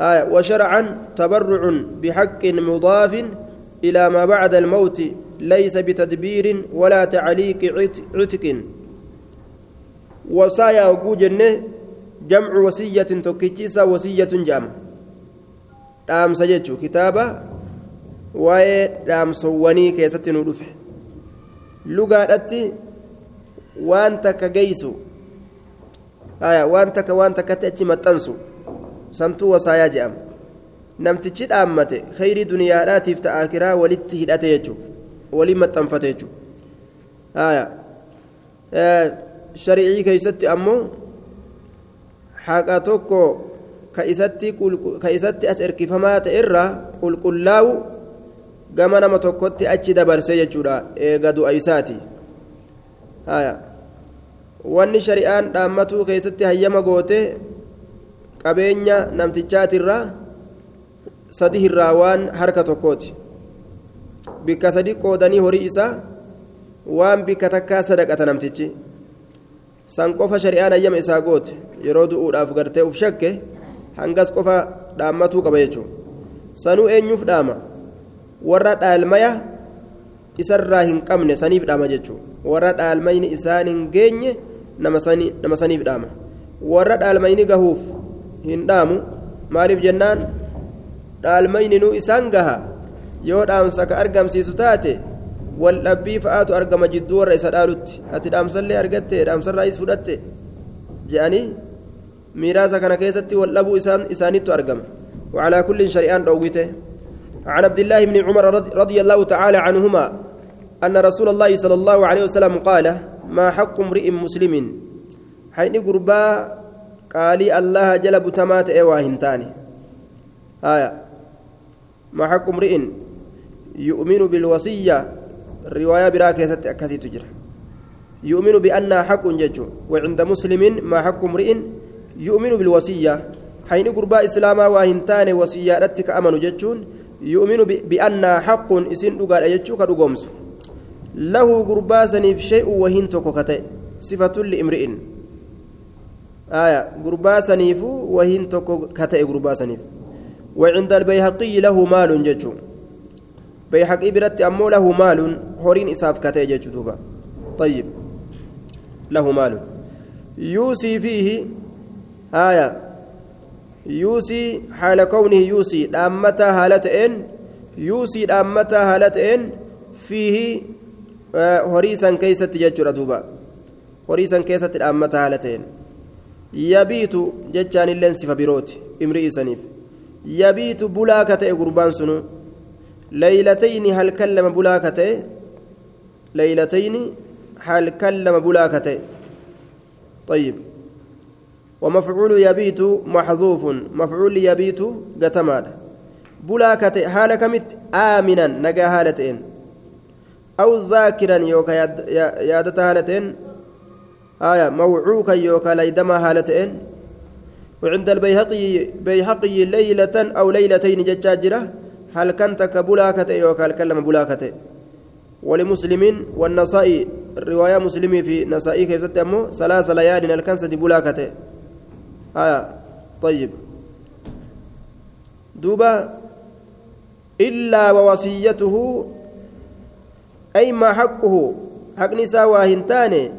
[0.00, 1.62] آية وشرعا تبرع
[2.02, 3.24] بحق مضاف
[3.84, 5.02] إلى ما بعد الموت
[5.40, 7.58] ليس بتدبير ولا تعليق
[8.14, 8.56] عتق
[10.30, 11.62] وصايا وجوجن
[12.28, 14.28] جمع وصية توكيتشيسا وصية
[16.46, 17.24] jechuun kitaaba
[18.34, 20.66] waa'ee dhaamsowwanii keessatti nu dhufe
[21.86, 22.72] lugaadhatti
[23.90, 24.90] waan takka geessu
[26.72, 28.34] waan takka waan takkatti achi maxxansu
[29.10, 30.29] santuu wasaayaa jedhama
[31.06, 34.84] namtichi dhaammate khayrii duniyaadhaatiif ta'a akiraa walitti hidhate jechuudha.
[35.32, 36.36] Waliin maxxanfate jechuudha.
[39.64, 40.80] Shari'ii keessatti ammoo
[42.46, 43.22] haqa tokko
[43.92, 46.68] ka isatti as erkifamaa ta'e irraa
[47.00, 47.72] qulqullaa'u
[48.74, 50.74] gama nama tokkotti achi dabarsee jechuudha.
[50.96, 51.96] Eega du'a isaati.
[54.64, 57.18] Wanni shari'aan dhaammatuu keessatti hayyama goote
[58.42, 60.19] qabeenya namtichaatirraa
[61.30, 63.14] sadi irraa waan harka tokkooti
[64.46, 65.90] bikka sadi qoodanii horii isaa
[66.98, 68.66] waan bikka takkaa sadaqata namtichi
[69.86, 71.54] san qofa shari'aan hayyama isaa goote
[71.86, 73.30] yeroo du'uudhaaf gartee uf shakke
[74.00, 74.56] hangas qofa
[74.98, 75.90] dhaammatuu qaba jechuudha
[76.62, 77.54] sanuu eenyuuf dhaama
[78.50, 79.30] warra dhaalmaya
[80.42, 84.36] isarraa hin qabne saniif dhaama jechuudha warra dhaalmayni isaan hin geenye
[84.78, 85.00] nama
[85.62, 86.08] saniif dhaama
[86.74, 87.80] warra dhaalmayni gahuuf
[88.50, 88.96] hin dhaamu
[89.56, 90.18] maaliif jennaan
[91.22, 92.56] dhaalmayni nuu isaan gaha
[93.30, 94.92] yoo dhaamsa ka argamsiisu taate
[95.62, 98.02] wal dhabbii fa'aatu argama jidduu warra isa dhaalutti.
[98.12, 100.14] Ati dhaamsallee argatte dhaamsarraayis fudhatte
[101.10, 101.70] je'anii
[102.34, 104.80] كان كيستي والأبو إسان إسانيت أرقم
[105.34, 106.66] وعلى كل شريان رويته
[107.46, 110.04] عن عبد الله بن عمر رضي الله تعالى عنهما
[110.84, 112.96] أن رسول الله صلى الله عليه وسلم قال
[113.28, 114.54] ما حق امرئ مسلم
[115.52, 116.22] حين قربا
[117.14, 119.48] قالي الله جلب تمات إيواهن تاني
[120.64, 121.09] آية
[122.12, 122.72] ما حق امرئ
[123.78, 124.98] يؤمن بالوصية
[125.66, 127.28] الرواية براكزة أكاسي تجرى
[128.24, 131.56] يؤمن بأنها حق جج وعند مسلم ما حق امرئ
[132.18, 133.14] يؤمن بالوصية.
[133.70, 136.78] حين قربا إسلاما وهنتان وصية رتك أمن جتون
[137.22, 140.22] يؤمن بأن حق إسن دقال أجتشو كدقومس
[141.14, 143.60] له قربا سنيف شيء وهنتك كتئ
[144.00, 144.82] صفة لامرئ
[146.50, 146.80] آية.
[147.04, 148.68] قربا سنيف وهنتك
[148.98, 149.80] كتئ قربا سنيف.
[150.56, 152.52] وعند البيهقي له مال جتشو.
[153.72, 156.92] بيحقي برت أمو له مال هورين إساف كتئ جتشو
[157.58, 157.86] طيب
[159.10, 159.60] له مال.
[160.38, 161.44] يوصي فيه
[162.34, 162.90] آية.
[163.86, 167.26] يوسي حال كونه يوسي دامتا هالتين
[167.78, 169.50] يوسي دامتا هالتين
[169.94, 170.62] فيه
[171.34, 173.24] هريسا كيست ججر دوبا
[174.08, 175.62] هريسا كيست دامتا هالتين
[176.52, 177.14] يبيت
[180.24, 182.22] يبيت بلاكة قربان سنو
[183.12, 185.22] ليلتين هل كلم بلاكة
[186.34, 187.14] ليلتين
[187.58, 188.98] هل كلم بلاكة
[190.28, 190.54] طيب
[191.80, 194.80] ومفعول يبيت محذوف مفعول يبيت
[195.22, 195.66] قتماد
[196.44, 199.42] بلاكة حال كمت آمنا نجا هالتين
[200.60, 201.72] أو ذاكرا يوكا
[202.50, 203.34] يادة هالتين
[204.42, 206.78] آية موعوكا يوكا ليدما هالتين
[207.82, 211.60] وعند البيهقي بيهقي ليلة أو ليلتين ججاجرة
[212.14, 214.52] هل كنت كبلاكة يوكا الكلمة بلاكة
[215.42, 221.30] ولمسلم والنسائي الرواية مسلمي في نسائي كيف ستمو ثلاث ليال الكنسة بلاكة؟
[222.36, 222.76] آية.
[223.22, 223.50] طيب.
[225.56, 226.20] دوبا.
[227.40, 228.74] إلا ووصيته
[230.56, 231.54] أي ما حقه
[231.96, 233.32] حق نساء واهنتان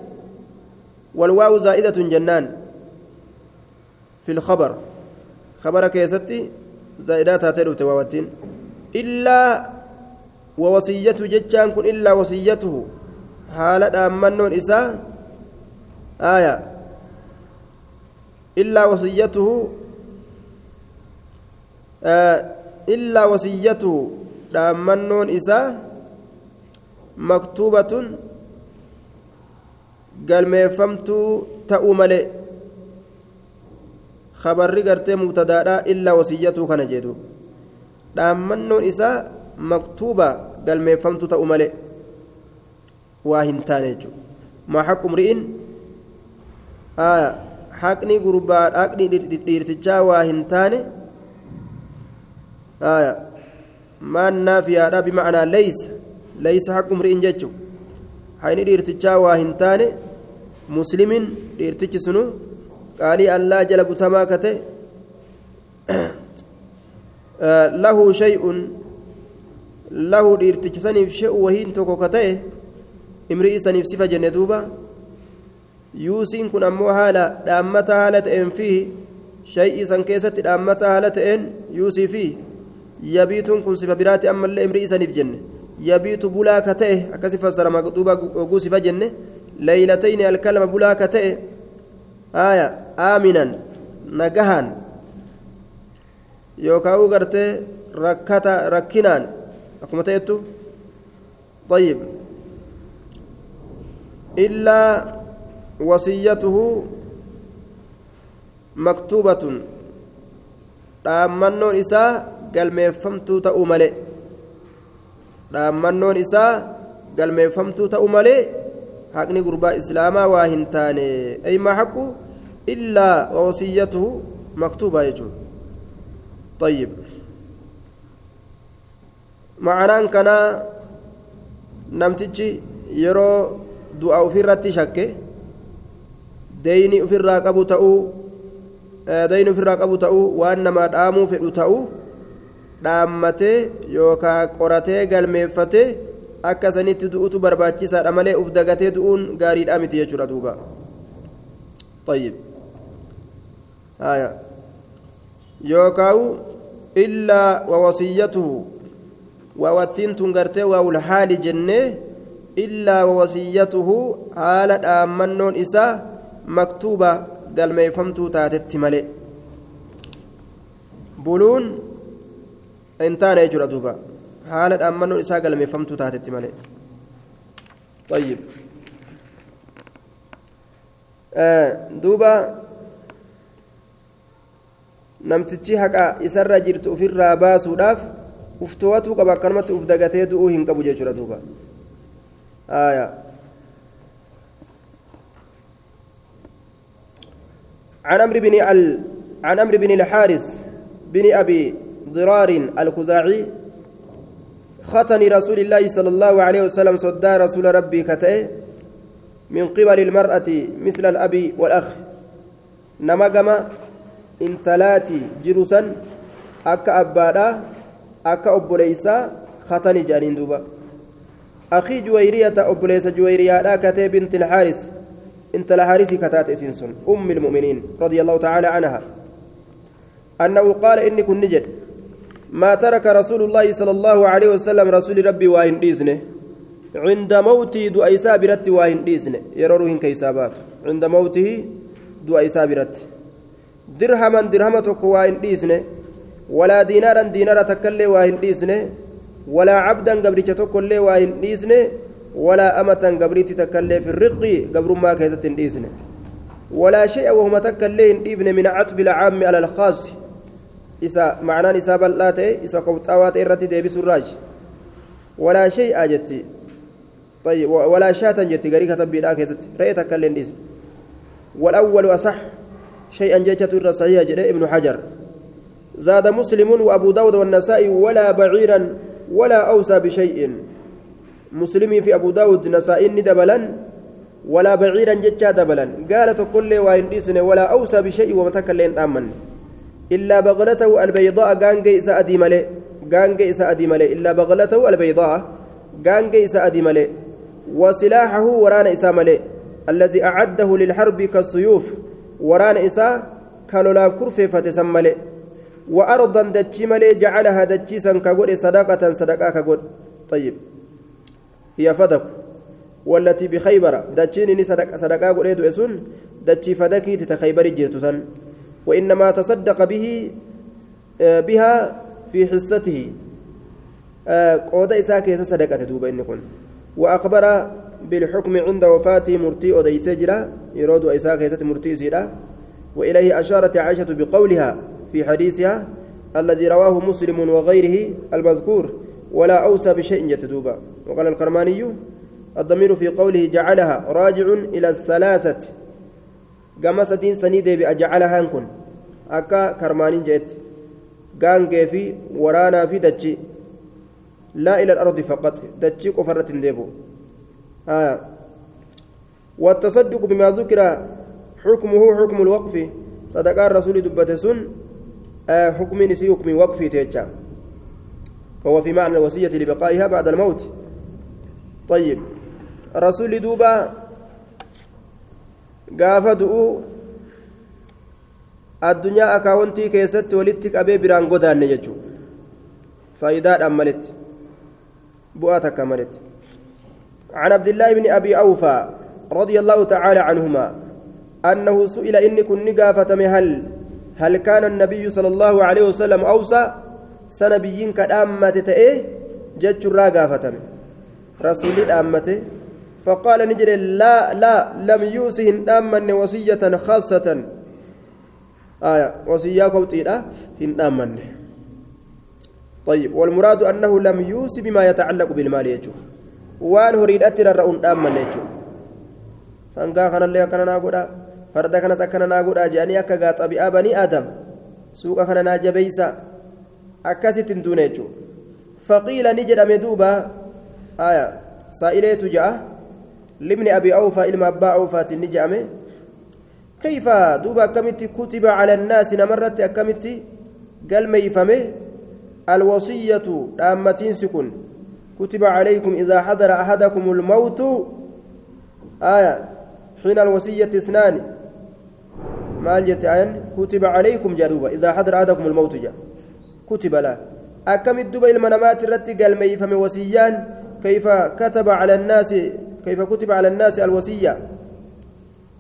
[1.16, 2.61] والواو زائدة جنان.
[4.32, 4.72] في الخبر.
[5.64, 6.50] خبر كيستي
[7.04, 8.26] زائدات هاتلو تواوتين.
[8.96, 9.70] إلا
[10.58, 12.76] ووصيته جتان كن إلا وصيته.
[13.52, 14.88] حالة أمنون إساء
[16.22, 16.56] آية.
[18.58, 19.48] إلا وصيته
[22.04, 22.40] آه
[22.90, 24.12] إلا وصيته
[24.56, 25.68] أمنون إساء
[27.18, 27.92] مكتوبة
[30.22, 32.41] galmeeffamtuu ta'uu malee
[34.90, 37.16] gartee mubtadaadha illaa wasiyyatuu kana jedhu
[38.16, 39.16] dhaammannoon isaa
[39.72, 40.28] maktuuba
[40.66, 41.72] galmeeffamtuu ta'uu malee
[43.26, 44.20] waa hin taane jechuudha
[44.68, 45.40] maa haqu mri'in
[47.82, 50.80] haqni gurbaa haqni dhiirtichaa waa hin taane
[54.16, 55.90] maan naafiyaadha bimacnaa leeysa
[56.46, 57.60] leeysa haqu mri'in jechuudha
[58.44, 59.88] hayni dhiirtichaa waa hin taane
[60.78, 61.28] muslimin
[61.60, 62.24] dhiirtichi sunu
[63.70, 64.62] jala butamaa kate
[67.84, 68.70] lahu shay'un
[69.92, 72.40] lahu dhiirtichi saniif she'u wahiin tokko ka ta'e
[73.30, 74.70] imri'i saniif sifa jenne duuba
[75.94, 78.70] yuusiin kun ammoo haala dhaammata haala ta'een fi
[79.44, 82.38] shay'ii san keessatti dhaammata haala ta'een yuusii fi
[83.04, 85.42] yabiituun kun sifa biraati ammallee imri'i saniif jenne
[85.80, 88.14] yabiitu bulaa ka ta'e akkasi fassara maqduuba
[88.46, 89.12] oguu sifa jenne
[89.60, 91.32] leeylatayni alkalama bulaa ka ta'e
[92.34, 93.50] aya aaminan
[94.22, 94.68] nagahan
[96.68, 97.50] yookaan gartee
[98.06, 99.24] rakkata rakkinaan
[99.84, 100.36] akkuma ta'ettu
[101.72, 102.00] طيب
[104.40, 104.82] إلا
[105.80, 106.58] وصيته
[108.76, 109.44] مكتوبة
[111.06, 113.90] dhaammannoon isaa galmeeffamtuu ta'uu malee
[115.54, 116.52] dhaammannoon isaa
[117.18, 118.42] galmeeffamtuu ta'uu malee
[119.16, 121.06] haqni gurbaa islaamaa waa hin taane
[121.52, 122.04] aymaa haqu
[122.68, 124.10] illaa wasiyyatuhu
[124.56, 125.32] maktuubaa jechuun
[126.68, 126.92] ayyib
[129.68, 130.46] macanaan kanaa
[132.02, 132.48] namtichi
[133.04, 133.38] yeroo
[134.02, 135.06] du'a ufirratti shakke
[136.64, 137.98] deyni ufirraa qabu ta'uu
[139.34, 141.82] deyni ufirraa qabu ta'uu waan namaa dhaamuu fedhu ta'uu
[142.86, 143.58] dhaammatee
[143.98, 145.84] yookaa qoratee galmeeffate
[146.54, 150.56] akka sanitti du'utu barbaachisaadha malee uf dagatee du'uun gaariidhaa miti jechuudha duuba
[152.14, 152.51] ayyib
[154.01, 154.31] آية
[155.65, 156.21] يوكاو
[156.97, 158.49] إلا ووصيته
[159.57, 161.81] ووتين تنغرتي والحال جنة
[162.65, 163.89] إلا ووصيته
[164.37, 165.87] حال آمنون إسا
[166.59, 167.11] مكتوبة
[167.57, 169.05] قال ما يفهمتو تاتت ملئ
[171.25, 171.65] بلون
[173.01, 173.93] انتان يجرى دوبا
[174.51, 176.53] حال آمنون إسا قال ما يفهمتو تاتت ملئ
[178.13, 178.39] طيب
[181.35, 182.35] آه دوبا
[185.24, 188.00] namtichi haqa isarra jirtu ofirraa baasuudhaaf
[188.62, 191.40] uftowatuu qaba akkanumatti uf dagatee du'uu hin qabu jechuudha duuba.
[198.06, 199.00] عن عمرو بن ال...
[199.44, 200.64] عن عمرو بن الحارث
[201.14, 201.76] بن ابي
[202.10, 203.46] ضرار الخزاعي
[204.84, 208.48] ختن رسول الله صلى الله عليه وسلم صدى رسول ربي كتئ
[209.50, 210.50] من قبل المرأة
[210.82, 211.88] مثل الأب والأخ
[213.00, 213.48] نمجم
[214.48, 215.92] intalaati jiru san
[216.74, 217.48] akka abbaadha
[218.34, 219.22] akka obboleeysaa
[219.70, 220.62] katani jedhaniin duuba
[221.80, 224.90] akii juwayriyata obboleessa juwayriyaadha katee binti ilhaaris
[225.54, 229.02] intala haarisii kataate isiin sun ummi ilmu'miniin radia allahu tacaala canha
[230.46, 231.82] annahu qaala inni kun ni jedhe
[232.52, 236.20] ما ترك رسول الله صلى الله عليه وسلم رسول ربي واهن ديسنه
[236.96, 240.54] عند موته دو أيسا برت واهن ديسنه يرورهن كيسابات
[240.86, 241.48] عند موته
[242.28, 242.96] دو أيسا برت
[244.00, 245.78] dirhaman dirhama tokko waa hin dhiisne
[246.60, 248.78] walaa diinaaran diinara takkaillee waa hin dhiisne
[249.58, 251.78] walaa cabdan gabricha tokkollee waa hin dhiisne
[252.48, 255.90] walaa amatan gabriitti takkaillee firriqii gabrummaa keessatti hin dhiisne
[256.84, 260.14] walaa shay'a wahuma takkaillee hin dhiifne min catfi lcaammi ala alkhaasi
[261.10, 264.36] isa macnaan isaa bal'aa ta'e isa qobxaawaa ta'e irratti deebisurraaji
[265.48, 266.44] walaa shay'a jetti
[267.94, 270.58] walaa shaatan jetti garii katabbiidhaa keessatti re'ee takkaillee hin dhiisne
[271.60, 272.36] والأول أصح
[273.12, 273.38] شيئا
[273.74, 275.00] الرا صحيح جده ابن حجر.
[275.98, 278.80] زاد مسلم وأبو داود والنسائي ولا بعيرا
[279.32, 280.50] ولا اوصى بشيء.
[281.52, 283.60] مسلم في أبو داود نسائي دبلا
[284.50, 286.08] ولا بعيرا جتا دبلا.
[286.12, 287.06] قالت كل وين
[287.38, 289.26] ولا اوصى بشيء ومتكلين آمن.
[290.12, 291.54] إلا بغلته البيضاء
[292.38, 292.66] ملي
[293.14, 295.46] غانجي سادي ملي إلا بغلته البيضاء
[296.48, 297.08] سادي ملي
[297.76, 299.40] وسلاحه ورانا اسامله
[299.90, 301.86] الذي أعده للحرب كالسيوف.
[302.42, 303.22] Waraana isaa
[303.68, 305.16] ka lolaaf kurfeeffate san male
[305.90, 310.02] wa ardan dachii malee jacalahaa dachii san ka godhe sadaqatan sadaqaa ka godhe.
[310.32, 310.54] طيب
[311.78, 312.24] هي فدك
[313.06, 316.04] والتي بخيبر دتشيني صدق صدقا قريد اسون
[316.46, 318.20] دتشي فدكي تتخيبر جيرتسن
[318.86, 320.32] وإنما تصدق به
[321.20, 322.02] بها
[322.32, 323.12] في حصته
[324.72, 326.42] قود إساء كيس صدقة دوبا إن
[326.98, 327.72] وأخبر
[328.10, 332.32] بالحكم عند وفاته مرتي أديس جرا يرود إساء كيس مرتي سيرا.
[332.96, 334.78] وإليه أشارت عائشة بقولها
[335.12, 335.88] في حديثها
[336.36, 338.94] الذي رواه مسلم وغيره المذكور
[339.32, 341.86] ولا أوسى بشيء يتدوبا وقال الكرماني
[342.58, 345.68] الضمير في قوله جعلها راجع إلى الثلاثة.
[346.84, 348.68] قام سدين سنيدي بأجعلها نكون
[349.32, 350.58] أكا كرمانين جئت
[351.42, 352.02] gaangee fi
[352.44, 353.38] waraanaa fi dachi
[354.56, 356.54] laa ila alardi faqat dachii qofa irratti
[357.88, 358.32] deebi'u
[359.62, 360.80] والتصدق بما ذكر
[361.64, 362.90] حكمه حكم الوقف
[363.30, 364.58] صدقاء الرسول دبتسون
[365.50, 367.28] حكم نسي حكم وقف تيجا
[368.66, 370.70] وهو في معنى الوصية لبقائها بعد الموت
[371.90, 372.20] طيب
[372.96, 373.94] رسول دوبا
[376.00, 376.82] قافدوا
[378.82, 382.02] addunyaa akaawuntii keessatti walitti qabee biraan godaanne jechuudha
[383.20, 384.10] faayidaadhaan malitti
[387.34, 388.90] عن عبد الله بن أبي أوفى
[389.32, 390.76] رضي الله تعالى عنهما
[391.46, 393.64] أنه سئل إني كن قافة هل
[394.18, 396.72] هل كان النبي صلى الله عليه وسلم أوصى
[397.28, 399.06] سنبيين كدامة تأيه
[399.60, 400.54] جت قافة
[401.42, 402.42] رسول الأمة
[403.06, 407.44] فقال نجري لا لا لم يوسهن أمن وصية خاصة.
[408.84, 410.16] آية وصيا كوتيدا
[410.62, 411.20] هن آمن.
[412.86, 415.68] طيب والمراد أنه لم يوصي بما يتعلق بالمال
[416.62, 418.44] يجو وان هريد أتر الرؤون آمن يجو
[419.76, 421.10] سانقا كان اللي كان ناقودا
[421.54, 424.26] فردا كان سكن ناقودا جاني أكا قاطع بني آدم
[424.94, 426.08] سوق كان ناجبيسا
[427.06, 428.06] أكست دون يجو
[428.82, 430.12] فقيل نجد مدوبا
[431.00, 431.28] آية
[431.72, 432.52] سائلة جاء
[433.40, 435.66] لابن أبي أوفى إلما أبا أوفى نجأمه
[436.84, 437.10] كيف
[437.44, 440.24] دوبا كمتي كتب على الناس نمرت أكمتي
[440.92, 441.62] قال ما يفهمه
[442.50, 444.52] الوصية دامتين سكن
[445.22, 447.62] كتب عليكم إذا حضر أحدكم الموت.
[449.04, 449.50] آية
[450.04, 451.22] حين الوصية اثنان.
[452.60, 455.94] ما جت آية؟ كتب عليكم جدوبا إذا حضر أحدكم الموت جاء.
[456.70, 457.18] كتب لا.
[457.68, 460.34] أكمت دوبا المنامات التي قال يفهم وصيان؟
[460.84, 462.36] كيف كتب على الناس
[462.86, 464.38] كيف كتب على الناس الوصية؟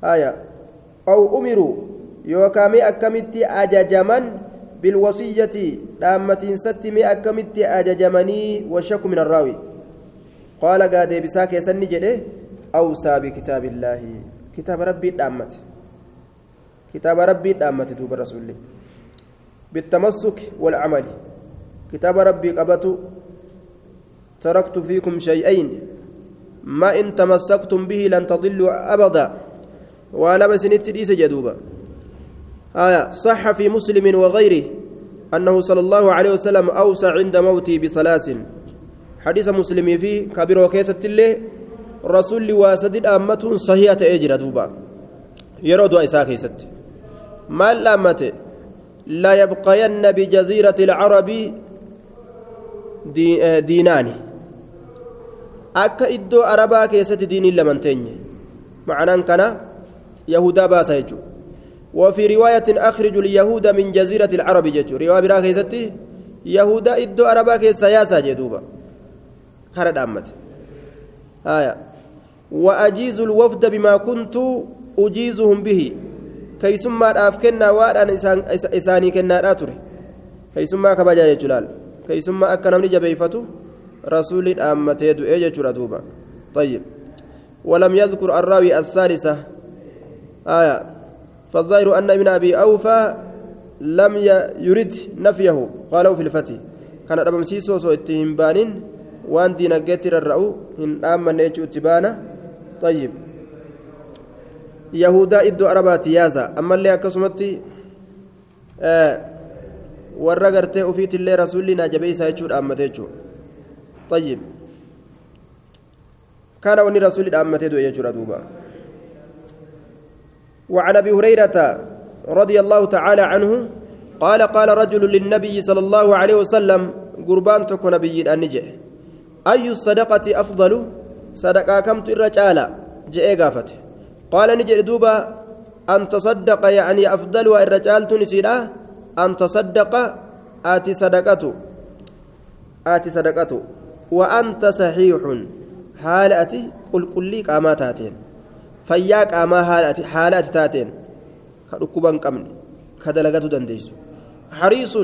[0.04, 0.36] آية.
[1.08, 1.76] أو أمروا
[2.26, 4.24] يوكامي أكمتي أججمن.
[4.82, 5.56] بالوصية
[6.02, 9.56] دامة ستمي أكمتي أججمني والشك من الراوي.
[10.62, 12.20] قال قاد بساك يسني جده
[12.76, 14.02] أوصى بكتاب الله.
[14.58, 15.52] كتاب ربي دامت.
[16.94, 18.54] كتاب ربي دامت دوب الرسول.
[19.74, 21.06] بالتمسك والعمل.
[21.94, 22.98] كتاب ربي قبته
[24.41, 25.70] تركت فيكم شيئين.
[26.63, 29.26] ما إن تمسكتم به لن تضلوا أبدا.
[30.13, 31.71] ولما سنت ليس جدوبا.
[32.76, 34.64] آية صح في مسلم وغيره
[35.34, 38.32] أنه صلى الله عليه وسلم أوصى عند موته بثلاث.
[39.20, 41.38] حديث مسلم فيه كبير وكيسة الله
[42.06, 44.72] رسول واسد أمة صحيحة أجر دوبا.
[45.64, 46.68] يرود إساء كيست.
[47.50, 48.32] ما الأمة
[49.08, 51.30] لا يبقين بجزيرة العرب
[53.06, 54.08] دي دينان.
[55.76, 58.00] أكا إدو أربا كيست دين لمنتين
[58.88, 59.42] معنى كان
[60.28, 61.18] يهودا باسا يجو.
[61.94, 65.92] وفي رواية أخرج اليهود من جزيرة العرب جتو رواية برا كيستي
[66.46, 68.62] يهودا إدو أربا كيسا ياسا جدوبا.
[69.76, 70.28] هرد أمت.
[71.48, 71.78] آية.
[72.52, 74.36] وأجيز الوفد بما كنت
[75.00, 75.92] أجيزهم به.
[76.62, 78.10] كيسما أفكنا وأن
[78.78, 79.76] إساني كنا آتره
[80.56, 81.68] كيسما كبجا جلال
[82.08, 83.44] كيسما أكنا من جبيفتو.
[84.06, 86.02] رسول أمت يدو إيجا دوبا
[86.56, 86.82] طيب.
[87.66, 89.38] ولم يذكر الراوي الثالثة.
[90.48, 91.01] آية.
[91.54, 93.16] فالظاهر أن ابن أبي أوفى
[93.82, 94.14] لم
[94.68, 95.58] يرد نفيه.
[95.92, 96.58] قالوا في الفتي
[97.10, 98.70] كان أبا مسيسو سو اتهم بانين
[99.28, 102.12] وان دينا قتر الرأو إن آمن نيجو اتبانا.
[102.82, 103.12] طيب.
[104.93, 106.56] يهودا إدو أربات يازا.
[106.60, 107.62] أما اللي أكسمتي
[108.82, 109.32] آه
[110.22, 113.10] warra gartee ufiit illee rasuulli naa jabeeysaa jechuu dhaammate jechuu
[114.10, 114.39] طيب.
[116.62, 118.12] كان وني رسول dhaammate du'e jechuudha
[120.72, 121.57] وعن أبي هريرة
[122.28, 123.69] رضي الله تعالى عنه
[124.19, 126.82] قال قال رجل للنبي صلى الله عليه وسلم
[127.28, 128.65] قربان تكون نبي النجح
[129.47, 130.72] أي الصدقة أفضل؟
[131.34, 132.57] صدقة كم الرجال
[133.11, 133.76] جاء قافته
[134.32, 135.15] قال نجد دوبا
[135.89, 138.69] أن تصدق يعني أفضل الرجال تنسيدا
[139.19, 139.93] أن تصدق؟
[140.65, 141.53] آتي صدقته
[142.88, 143.61] آتي صدقته
[144.11, 145.22] وأنت صحيح.
[146.03, 146.61] حالتي
[146.93, 147.03] قل
[148.91, 150.89] قل لي قاما تاتين فيا قاما حالتي حالتي تاتين
[151.70, 152.45] كركبان قمن
[153.05, 153.87] كدلغتو دنديس
[154.59, 154.95] حريص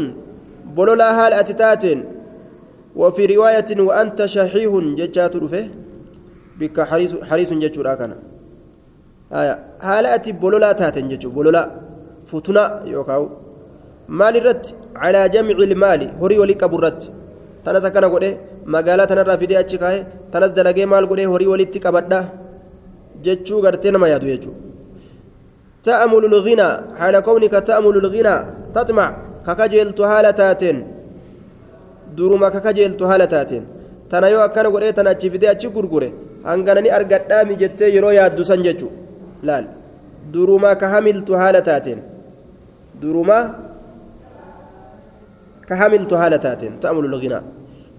[0.77, 1.99] بلولا حالتي تاتين
[2.97, 5.65] وفي رواية وأنت شحيح ججات رفه
[6.59, 8.13] بك حريص حريص ججورا كان
[9.41, 9.55] آية
[9.87, 11.63] حالتي بلولا تاتين ججو بلولا
[12.31, 12.65] فتنا
[12.95, 13.25] يوكاو
[14.19, 14.65] مال الرد
[15.03, 17.03] على جمع المال هري ولي كبرت
[17.65, 18.31] tanas akkana godhe
[18.75, 19.99] magaalaa tanarraa fidee achi kaa'e
[20.33, 22.21] tanas dalagee maal godhe horii walitti qabadha
[23.26, 24.60] jechuu gartee nama yaadu jechuudha
[25.88, 28.42] ta'amulu lughinaa haala kownika ta'amulu lughinaa
[28.76, 29.14] taxmac
[29.46, 30.80] kakajeeltu haala taateen
[32.18, 33.64] duruma kakajeeltu haala taateen
[34.10, 36.10] tana yoo akkana godhee tana achi fidee achi gurgure
[36.50, 38.98] hanganani argadhaami jettee yeroo yaaddu san jechuudha
[39.50, 39.66] laal
[40.34, 42.00] duruma ka hamiltu haala taateen
[43.02, 43.40] duruma
[45.70, 47.44] كهملت هالتاتين تأمل الغناء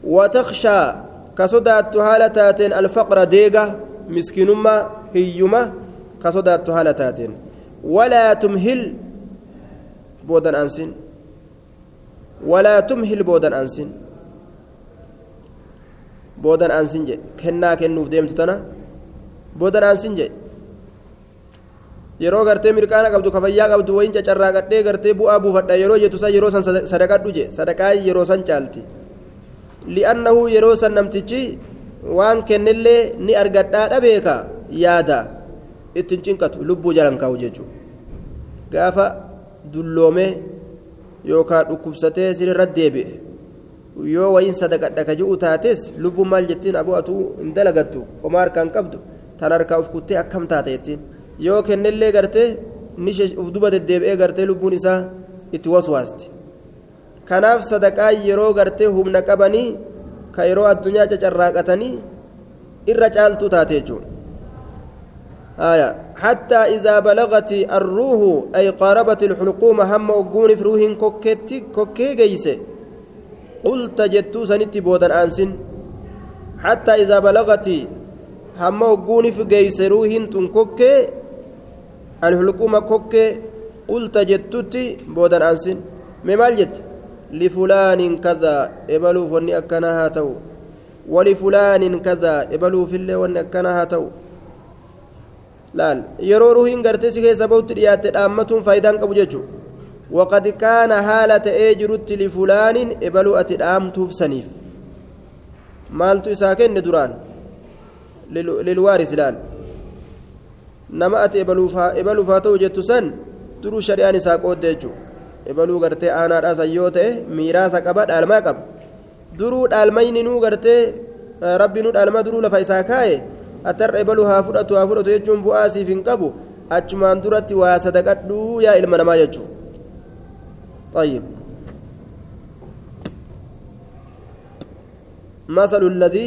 [0.05, 0.93] وتخشى
[1.39, 3.65] كصدات هالتاتين الفقر ديغا
[4.09, 4.75] مسكينما
[5.15, 5.63] هيما
[6.23, 7.33] كصدات هالتاتين
[7.85, 8.81] ولا تمهل
[10.29, 10.91] بودن أنسين
[12.47, 13.89] ولا تمهل بودن أنسين
[16.43, 18.55] بودن أنسين جي كنا كنوف ديمت تنا
[19.61, 20.29] بودن أنسين جي
[22.19, 26.51] yeroo gartee mirqaana qabdu kafayyaa qabdu wayin cacarraaqadhee gartee bu'aa buufadha yeroo jettu san yeroo
[26.51, 28.83] san sadaqadhu je sadaqaa yeroo san caalti
[29.97, 31.41] li'annahu yeroo san namtichi
[32.03, 34.35] waan kennillee ni argadhaa dhabeeka
[34.71, 35.19] yaada.
[35.95, 37.73] Ittiin cinqatu lubbuu jalan kaa'u jechuudha.
[38.73, 39.07] Gaafa
[39.73, 40.31] dulloomee
[41.25, 43.29] yookaan dhukkubsatee sirrirra deebi'e
[44.15, 48.71] yoo wayin sadaqadha ka ji'u taates lubbuun maal jettiin abuu atuu hin dalagattu homaa harkaan
[48.77, 48.99] qabdu
[49.39, 51.01] tan harkaa uf kuttee akkam taate jettiin.
[51.39, 52.49] yoo kennellee gartee
[53.05, 55.01] ni uf duba deddeebi'ee gartee lubbuun isaa
[55.53, 56.31] itti waswaasti
[57.29, 59.77] kanaaf sadaqaa yeroo gartee humna qabanii
[60.39, 61.95] ka yeroo addunyaa cacarraaqatanii
[62.95, 64.09] irra caaltuu taate jechuudha.
[66.23, 68.21] حتى إذا بلغت الروح
[68.55, 72.59] أي قاربت الحلقوم hamma gootuun في روح kokkeetti kokkee geessee
[73.65, 75.51] galte jettu سنتي بودن أنسن
[76.65, 77.69] حتى إذا بلغت
[78.61, 81.09] هم أقون في جيسي روح تنكوكي
[82.25, 83.37] الحلقومة كوكي
[83.89, 85.79] قلت جتتي بودن أنسن
[86.25, 86.77] ممال جت
[87.33, 88.57] لفلان كذا
[88.91, 90.31] إبلو فني أكنها تو
[91.09, 94.05] ولفلان كذا إبلو في اللي وني أكنها تو
[95.75, 95.99] laal
[96.29, 99.53] yeroo ruhiin gartee si keessa bahutti dhiyaatte dhaammatuun faayidaan qabu jechuudha
[100.19, 104.47] waqad kaana haala ta'ee jirutti lifulaanin ebaluu ati dhaamtuuf saniif
[106.01, 107.13] maaltu isaa kenne duraan
[108.69, 109.37] lilwaaris laal
[111.03, 111.75] nama ati ebaluuf
[112.33, 113.13] haa ta'u jettu san
[113.63, 115.08] duruu shari'aan isaa qoodde jechuudha
[115.51, 117.09] ebaluu gartee aanaadhaa san yoo ta'e
[117.41, 118.61] miiraasa qaba dhaalmaa qaba
[119.39, 120.81] duruu dhaalmayni nuu gartee
[121.63, 123.17] rabbi nu dhaalma duruu lafa isaa kaa'e.
[123.71, 126.29] atarra ebalu haa fudhatu haa fudhatu jechuun bu'aa siif hin qabu
[126.77, 129.57] achumaan duratti waa sadaqadhuu yaa ilma namaa jechuudha
[130.99, 131.23] طيب
[135.49, 136.27] مثل الذي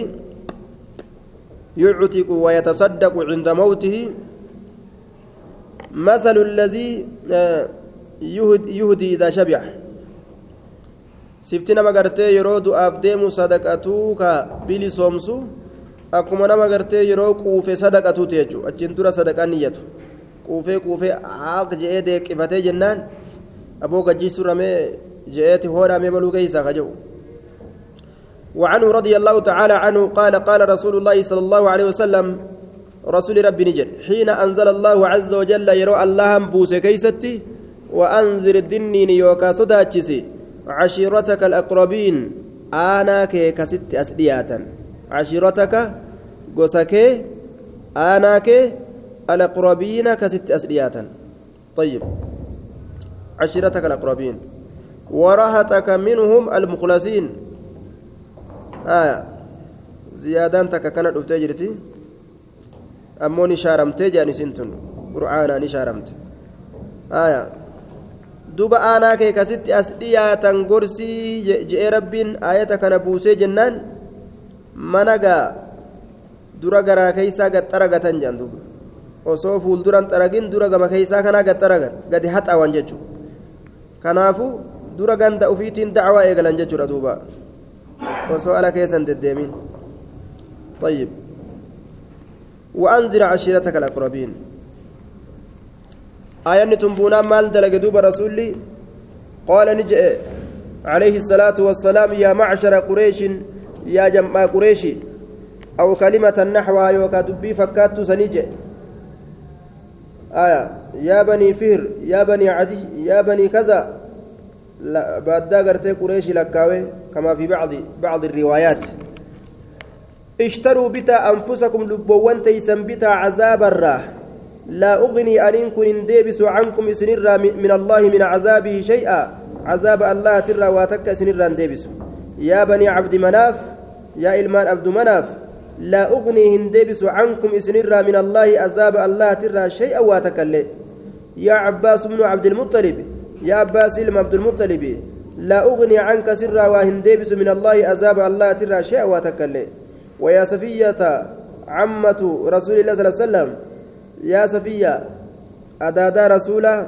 [1.77, 3.95] يعتق ويتصدق عند موته
[6.09, 6.89] مثل الذي
[8.21, 9.61] يهدي إذا شبع
[11.43, 14.21] سفتنا مغرتي يرود أفديم صدقتوك
[14.67, 15.37] بلي صومسو
[16.11, 19.79] akkuma nama gartee yeroo quufe sadaqatuuti jechuudha achiin dura sadaqaan niyyatu
[20.45, 23.07] quufee quufee haaq je'ee deeqifatee jennaan
[23.81, 24.75] aboo gajjiisu ramee
[25.35, 26.91] je'eeti hoodhamee baluu keeysaa ka jedhu
[28.55, 32.25] وعنه رضي الله تعالى عنه قال قال رسول الله صلى الله عليه وسلم
[33.07, 37.33] رسول ربي نجد حين أنزل الله عز وجل يرى الله بوس كيستي
[37.91, 40.25] وأنذر الدنين يوكا صداتشسي
[40.67, 42.31] عشيرتك الأقربين
[42.73, 44.65] آنا كي كست أسدياتا.
[45.11, 45.91] عشيرتك
[46.57, 47.25] قسكي
[47.97, 48.49] آناك
[49.29, 51.03] الأقربين كست أسدياتا.
[51.75, 52.01] طيب.
[53.39, 54.35] عشيرتك الأقربين.
[55.11, 57.29] ورهتك منهم المخلصين.
[58.87, 59.19] آية.
[60.15, 61.69] زيادان تك كانت أفتجرتي
[63.21, 64.69] أمو نشارمت جاني سنتن
[65.15, 66.13] قرآنا نشارمت
[67.11, 67.60] آية.
[68.57, 73.73] Duba aanaa kee kasitti as dhiyaatan gorsii je'ee rabbiin aayata kana buusee jennaan
[74.75, 75.45] mana gaa
[76.61, 78.59] dura garaa keeysaa gaxxara gatan jedhan duuba
[79.25, 83.05] osoo fuulduran xaragin dura gama keeysaa kanaa gaxxaragan gadi haxawan jechuudha
[84.03, 84.47] kanaafu
[84.97, 87.13] dura ganda ufiitiin dacwaa eegalan jechuudha duuba
[88.35, 89.51] osoo ala keessan deddeemin
[90.81, 91.09] طيب
[92.75, 94.50] وأنذر عشيرتك الأقربين
[96.47, 98.55] آية تنبونا مال دلق دوب رسولي.
[99.47, 100.17] قال نجئ.
[100.85, 103.25] عليه الصلاة والسلام يا معشر قريش
[103.85, 104.95] يا جمع قريشي
[105.79, 108.43] أو كلمة نحوها يوكا دبي فكات سنيجي
[110.33, 110.71] آية.
[111.01, 113.79] يا بني فهر يا بني عدي يا بني كذا.
[114.81, 117.69] لا بعد قرتي قريش لكاوي كما في بعض
[118.01, 118.83] بعض الروايات.
[120.41, 124.01] اشتروا بتا أنفسكم لبوان تيسن بتا عذاب الراه.
[124.69, 129.21] لا أغني أن كن ديبس عنكم سنرا من الله من عذابه شيئا.
[129.65, 131.87] عذاب الله ترى واتك سنرا ديبس.
[132.39, 133.57] يا بني عبد مناف
[134.17, 135.35] يا إلمان عبد مناف
[135.79, 140.65] لا أغني هندبس عنكم سنرا من الله عذاب الله ترى شيئا واتكلي.
[141.37, 143.05] يا عباس بن عبد المطلب
[143.41, 144.83] يا عباس بن عبد المطلب
[145.37, 149.67] لا أغني عنك سرا وهندبس من الله عذاب الله ترى شيئا واتكلي.
[150.19, 151.01] ويا صفية
[151.67, 153.49] عمة رسول الله صلى الله عليه وسلم
[154.23, 155.03] يا صفية
[155.81, 156.87] أدادا رسولا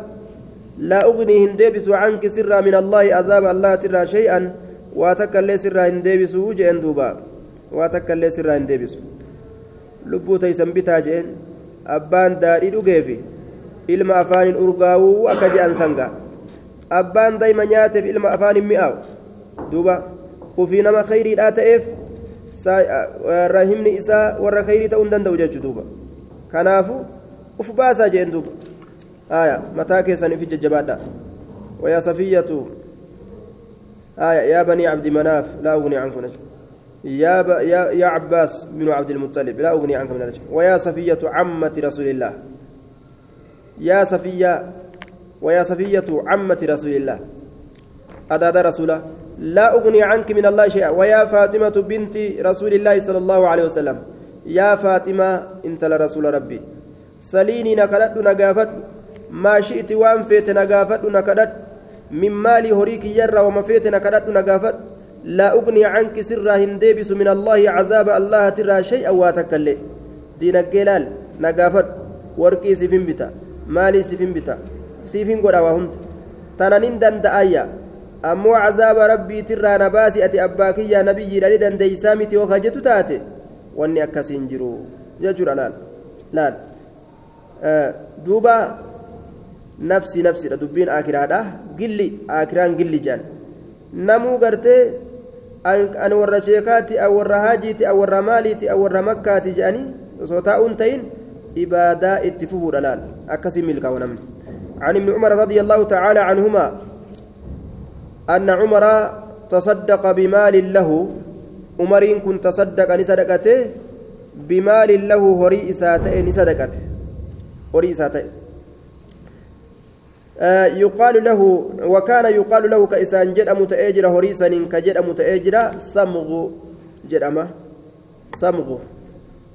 [0.77, 4.39] لا أغني هندبس عنك سرا من الله عذاب الله ترى شيئا
[4.95, 7.09] واتكلي سرا هندبس وجه دوبا
[10.41, 11.25] taysan bitaa jeen
[11.86, 13.15] abbaan daadhii dhugeefi
[13.88, 16.11] ilma afaanin urgaawuu akka je'an sanga
[16.89, 18.97] abbaan dayma nyaateef ilma afaanin mi'aawu
[19.71, 19.95] duuba
[20.57, 21.84] ufii nama khayriidhaa ta'eef
[23.55, 25.84] rahimni isaa warra khayrii ta'uu hin danda'u jechuu duuba
[26.51, 26.99] kanaafu
[27.59, 28.51] uf baasaa jeen duuba.
[29.29, 30.99] Aya mataa keessaniif jajjabaadha.
[31.83, 32.65] ويا صفية
[34.19, 36.39] آية يا بني عبد مناف لا أغني عنكم نجم
[37.03, 37.49] يا, ب...
[37.49, 42.33] يا يا عباس بن عبد المطلب لا أغني عنك من ويا صفية عمة رسول الله
[43.79, 44.71] يا صفية
[45.41, 47.19] ويا صفية عمة رسول الله
[48.31, 49.01] أداد رسوله
[49.39, 53.97] لا أغني عنك من الله شيئا ويا فاطمة بنت رسول الله صلى الله عليه وسلم
[54.45, 56.61] يا فاطمة أنت لرسول ربي
[57.32, 58.69] سليني نكدت نقافت
[59.43, 61.51] ما شئت وان فيت نقافت نكدت
[62.11, 64.76] من مالي هريك يرى وما فيت نكدت نقافت
[65.38, 69.76] لا أغني عنك سرا هندبس من الله عذاب الله ترى شيئا واتكلي
[70.39, 71.03] دين الجلال
[71.43, 71.88] نقافت
[72.41, 73.28] ورقي سفين بتا
[73.76, 74.55] مالي سفين بتا
[75.11, 75.93] سفين قد وهمت
[76.59, 77.63] تنانين دندأيا
[78.32, 83.17] أمو عذاب ربي ترى نباسي أتي أباكي يا نبي لدي دنديسامتي وخجت تاتي
[83.80, 84.71] واني أكسين جرو
[85.26, 85.74] يجر لال
[86.36, 86.72] لال آه
[88.26, 88.57] دوبا
[89.80, 91.24] نفسي نفسي دبين آكرا
[91.80, 93.22] قلي آكران قلي جان
[93.93, 94.97] namuu gartee
[95.64, 99.86] an warra sheekaati an warra haajiiti an warra maaliiti an warra makkaati jedhanii
[100.26, 101.01] osoo taa'uun ta'in
[101.64, 103.01] ibaadaa itti fufuudha laal
[103.38, 104.22] akkasii milkaa'u namni
[104.84, 106.66] عن ابن عمر رضي الله تعالى عنهما
[108.36, 108.86] أن عمر
[109.49, 110.89] تصدق بمال له
[111.80, 113.57] عمر كن تصدق نصدقته
[114.49, 116.92] بمال له هري إساته نصدقته
[120.39, 121.41] آه يقال له
[121.84, 125.55] وكان يقال له كإسان جد متأجر هريسا كجد متأجر
[125.93, 126.49] سمغ
[127.09, 127.47] جدأمة
[128.36, 128.78] سمغ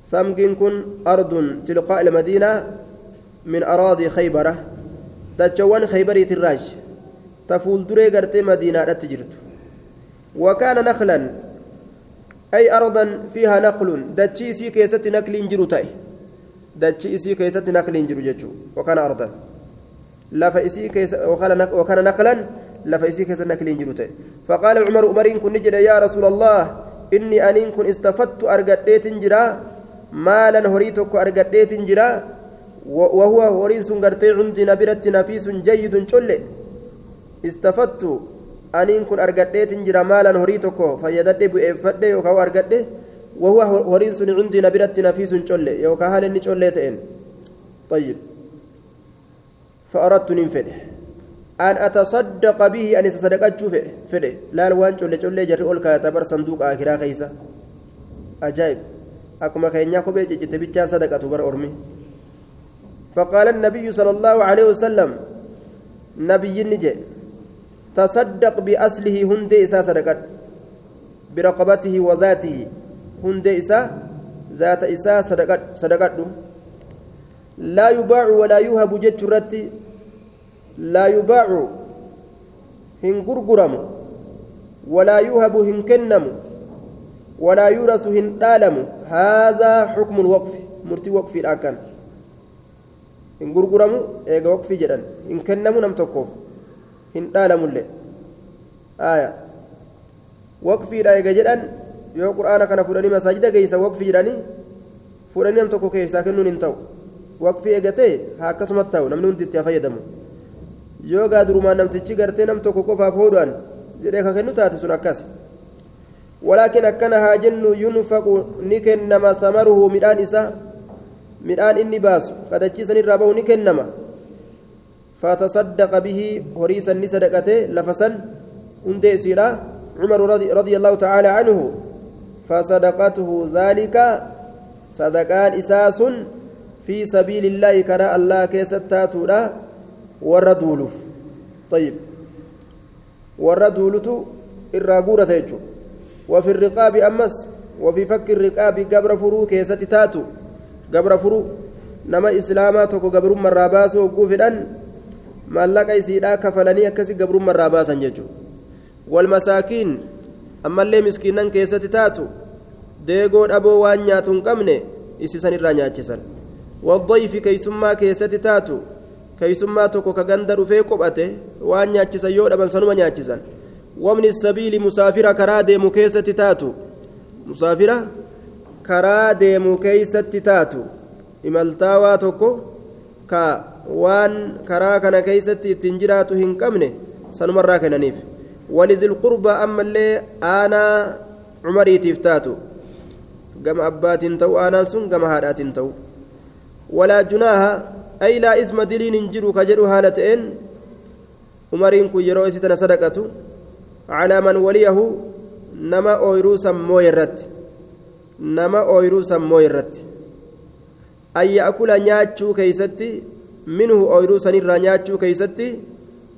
[0.04, 0.74] سمغ كن
[1.06, 1.32] أرض
[1.66, 2.50] تلقاء المدينة
[3.46, 4.64] من أراضي خيبرة
[5.38, 6.76] تجوان خيبري الراج
[7.48, 9.32] تفول دري قرتي مدينة تجرت
[10.36, 11.30] وكان نخلا
[12.54, 13.04] أي أرضا
[13.34, 15.34] فيها نخل دتشيسي كيست نكل
[16.80, 19.28] جرتاي دتشيسي كيست نكل جرجتشو وكان أرضا
[20.32, 22.38] lafa isii keessa wakana naqlan
[22.84, 24.10] lafa isii keessa nakliin jiru ta'e
[24.48, 26.60] faqaala cumar umariin kun ni jedhe yaa rasuula allah
[27.16, 29.40] inni aniin kun istafattu argadheetin jira
[30.12, 32.08] maalan horii tokko argadheetin jira
[32.88, 36.38] وهو هورين سن غرتي عندي نبرت نفيس جيد شله
[37.44, 38.02] استفدت
[38.74, 42.72] أنين كن أرقدت جرا مالا هوريتكو فيدد بؤفد يوكا أرقد
[43.40, 46.98] وهو هورين سن عندي نبرت نفيس شله يوكا هل إني شله
[47.90, 48.16] طيب.
[49.90, 50.76] فأردت ننفده
[51.60, 53.60] أن أتصدق به أن يتصدقت
[54.10, 54.32] فده.
[54.52, 57.28] لا الوان جل جل جري أول كاتبر صندوق آخرة خيسة.
[58.42, 58.78] أجايب.
[59.42, 61.70] أكما كينيا كوبي جت بيتشان صدقة بر أرمي
[63.16, 65.10] فقال النبي صلى الله عليه وسلم
[66.18, 66.94] نبي نجي
[67.94, 70.18] تصدق بأصله هندي إسا صدقت
[71.36, 72.66] برقبته وذاته.
[73.24, 73.80] إسا
[74.52, 76.12] ذات إسا صدقت صدقت
[77.58, 79.52] لا يباع ولا يهب جترت
[80.78, 81.48] لا يباع
[83.04, 83.74] هن غرغرم
[84.90, 86.24] ولا يهب هن كنم
[87.38, 90.52] ولا يرث هن دالم هذا حكم الوقف
[90.84, 91.74] مرتي وقف الأكن
[93.40, 93.92] هن غرغرم
[94.28, 96.28] ايغا وقف جدن هن كنم نم تكوف
[97.16, 97.84] هن دالم اللي
[99.00, 99.30] آية
[100.62, 101.60] وقف ايغا جدن
[102.16, 104.38] yoo qur'aana kana fudhanii masaajida geeysa waqfi jedhanii
[105.34, 106.76] fudhanii nam tokko keessaa kennuun hin ta'u
[107.40, 109.98] waqfii eegatee haa akkasumatti ta'u namni hundi itti fayyadamu
[111.14, 113.52] yoo gaa durumaan namtichi gartee nam tokko qofaaf hodhaan
[114.04, 115.24] jedhee kan kennu taate sun akkas
[116.42, 118.26] ولكن أكنها جن ينفق
[118.62, 120.42] نكنما ثمره مدان إسا
[121.42, 123.86] مدان إني باس قد أجيسن الرابو نكنما
[125.18, 126.20] فتصدق به
[126.56, 128.08] هريسا نسدقته لفسا
[128.86, 129.48] هندي سيرا
[129.98, 130.20] عمر
[130.60, 131.58] رضي الله تعالى عنه
[132.48, 133.96] فصدقته ذلك
[134.90, 136.02] صدقان إساس
[136.86, 139.52] في سبيل الله كرا الله كيستاتو لا
[140.22, 140.94] وردولف
[141.70, 141.94] طيب.
[143.38, 144.24] وردولتو
[144.74, 145.58] الراغورة يجو
[146.28, 147.34] وفي الرقاب أمس
[147.80, 150.22] وفي فك الرقاب قبر فرو كيست تاتو.
[150.94, 151.40] قبر فرو
[152.08, 154.54] نما إسلاما توكو قبر مرة باسو وقوفدان
[155.48, 158.32] maallaqa isiidhaa kafalanii akkasi gabrummaa irraa baasan jechuudha
[159.14, 159.92] walmasaakiin
[160.64, 162.28] ammallee miskiinan keessatti taatu
[163.08, 164.76] deegoo dhaboo waan nyaatu hin qabne
[165.26, 166.20] isisan irraa nyaachisan
[166.88, 168.78] waddayfi keeysummaa keessatti taatu
[169.40, 171.24] keeysummaa tokko ka ganda dhufee qophate
[171.72, 173.40] waan nyaachisan yoo dhaban sanuma nyaachisan
[174.06, 176.74] wamni sabiili musaafira karaa deemu keessatti taatu
[177.46, 177.96] musaafira
[178.88, 180.84] karaa deemu keeysatti taatu
[181.50, 182.50] imaltaawaa tokko
[183.26, 183.44] ka
[184.02, 184.34] waan
[184.68, 186.88] karaa kana keeysatti ittiin jiraatu hin qabne
[187.38, 188.14] sanumarraa kennaniif
[189.22, 191.14] qurbaa ammallee aanaa
[191.62, 192.56] cumariitiif taatu
[193.62, 195.92] gama abbaatiin ta'u aanaan sun gama haadhaatiin ta'u
[196.98, 197.70] walaa junaaha
[198.20, 200.42] ay laa isma diliin hin jiru ka jedhu haala ta'een
[201.72, 203.30] umariin kun yeroo isi tana sadaqatu
[204.08, 205.04] calaa man waliyahu
[205.94, 207.44] nama ooyruu sammoo irratti
[208.38, 210.04] nama ooyruu sammoo irratti
[211.34, 213.08] an ya'kula nyaachuu keeysatti
[213.80, 213.98] minhu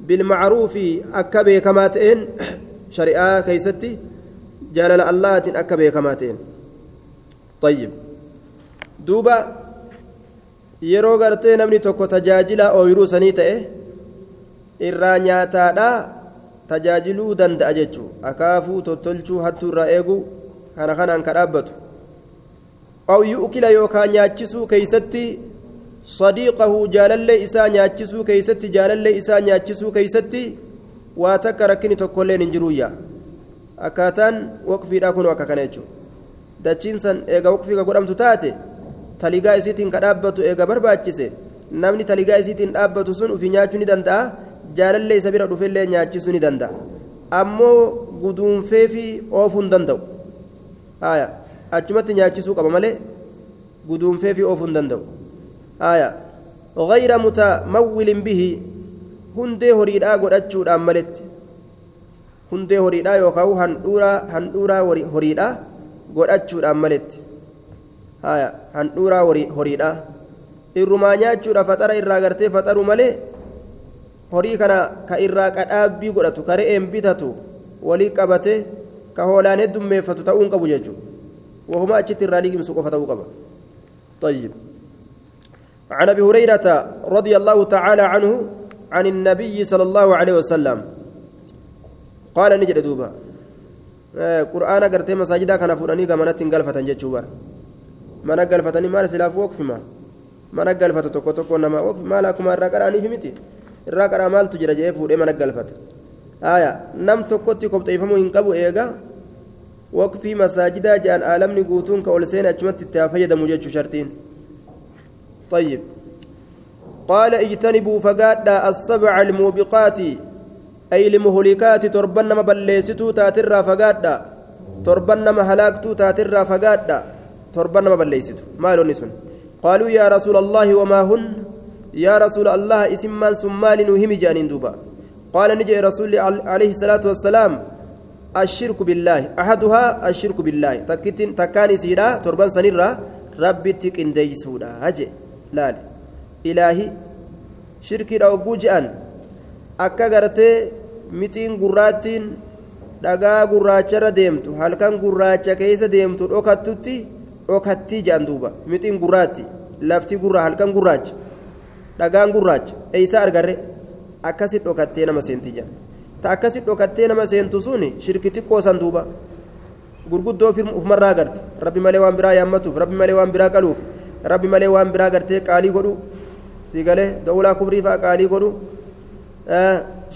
[0.07, 0.86] bilmacruufi
[1.22, 2.20] akka beekamaa ta'een
[2.98, 3.90] shari'aa keeysatti
[4.78, 6.38] jaalala allahaatiin akka beekamaa ta'een
[7.61, 7.90] طيب
[9.07, 9.36] دوبا
[10.82, 13.57] yeroo gartee namni tokko tajaajila ooyiruu sanii ta'e
[14.88, 15.88] irraa nyaataadha
[16.70, 20.20] tajaajiluu danda'a jechuu akaafuu tottolchuu hattuu irraa eeguu
[20.76, 21.72] kana kanaan ka dhaabbatu
[23.14, 25.24] aw yu'kila yookaan nyaachisuu keeysatti
[26.09, 30.43] صديقه جالله إسا نياتشسو كيستي جالله إسا نياتشسو كيستي
[31.18, 32.88] واتك ركني تقولين انجرويا
[33.88, 34.36] أكاتان
[34.70, 35.84] وقفي راكون وكاكنيتشو
[36.66, 38.49] dachiinsan eega waqfii ka godhamtu taate
[39.22, 41.26] taligaa isiitiin ka dhaabbatu eega barbaachise
[41.84, 44.22] namni taligaa isiitiin dhaabbatu sun ufi nyaachuu ni danda'a
[44.78, 46.74] jaalallee isa bira dhufellee nyaachisuu ni danda'a
[47.39, 47.78] ammoo
[48.24, 49.05] guduunfee fi
[49.41, 49.99] oofuu hin danda'u
[51.05, 51.28] haya
[51.78, 52.93] achumatti nyaachisuu qaba malee
[53.89, 55.03] guduunfee fi oofuu hin danda'u
[55.81, 56.11] haya
[56.76, 58.43] غير متمول به
[59.37, 61.22] hundee horiidhaa godhachuudhaan maletti
[62.51, 64.83] hundee horiidhaa yookaan handhuuraa handhuuraa
[65.14, 65.53] horiidhaa
[66.14, 67.18] godhachuudhaan maletti
[68.22, 69.22] haya handhuuraa
[69.57, 69.91] horiidha
[70.83, 73.12] irrumaa nyaachuudha faxara irraa gartee faxaru malee
[74.33, 74.78] horii kana
[75.09, 77.28] ka irraa qadhaabbii godhatu ka re'een bitatu
[77.89, 78.55] walii qabate
[79.16, 81.03] ka hoolaan heddummeeffatu ta'uu hin qabu jechuudha
[81.72, 83.24] wahuma achitti irraa liqimsu qofa ta'uu qaba
[84.20, 84.53] طيب
[85.91, 86.66] عن ابي هريره
[87.16, 88.32] رضي الله تعالى عنه
[88.93, 90.78] عن النبي صلى الله عليه وسلم
[92.34, 93.11] قال نجد دوبا
[94.14, 97.28] kana fuudhanii gamanatti hin galfatan jechuu bara
[98.24, 99.76] mana galfatanii maal silaaf waqfima
[100.53, 103.30] mana galfata tokko tokko nama waqfi maal akkuma irraa qaraaniif miti
[103.88, 105.74] irraa qaraa maaltu jira jedhee fuudhee mana galfata
[106.55, 106.70] aya
[107.09, 108.84] nam tokkotti kopheeffamuu hin qabu eega
[110.01, 114.11] waqfii masaajidaa jedhan aalamni guutuun ka ol seene achumatti itti haa fayyadamu jechuu shartiin
[115.51, 115.80] طيب.
[117.09, 119.98] قال اجتنبوا فقادا السبع الموبقات
[120.92, 124.14] أي لمهلكات تربنما بليستو تاترا فقادا
[124.86, 126.98] تربنما هلاكتو تاترا فقادا
[127.55, 128.44] تربنما بليستو.
[128.62, 129.11] مالو نسون
[129.62, 131.22] قالوا يا رسول الله وما هن؟
[132.07, 134.72] يا رسول الله اسم من سمال نهم جانين دوبا.
[135.34, 136.11] قال نجي رسول
[136.53, 137.53] عليه الصلاة والسلام
[138.42, 139.20] الشرك بالله.
[139.42, 140.74] أحدها الشرك بالله.
[140.90, 142.88] تكتن تكاني سيرا تربان سنيرا
[143.44, 144.70] ربي تكن ديسودا.
[144.82, 145.07] هجي.
[145.53, 145.78] laali?
[146.44, 146.86] Ilaahi
[147.88, 148.86] shirkiidha ogguu jedhan
[149.86, 150.72] akka gartee
[151.20, 152.24] mixiin gurraattiin
[153.03, 156.94] dhagaa gurraacharra deemtu halkan gurraacha keessa deemtu dhokattutti
[157.48, 158.51] dhokattii jedhan duuba.
[158.66, 159.44] Mixiin gurraatti
[159.80, 161.14] lafti gurraa halkan gurraacha
[161.98, 162.74] dhagaan gurraacha.
[162.92, 163.55] Eeysaa argarre
[164.22, 165.68] akkasi dhokattee nama seenti jedha
[166.22, 169.07] ta akkasi dhokattee nama seentu sun shirki xiqqoo san duuba.
[170.11, 173.78] Gurguddoo ufumarraa garte rabbi malee waan biraa yaammatuuf rabbi malee waan biraa qaluuf.
[174.25, 175.97] Rabbi malee waan biraa gartee qaalii godhu
[176.73, 178.51] sii galee da'ulaa kufrii fa'a qaalii godhu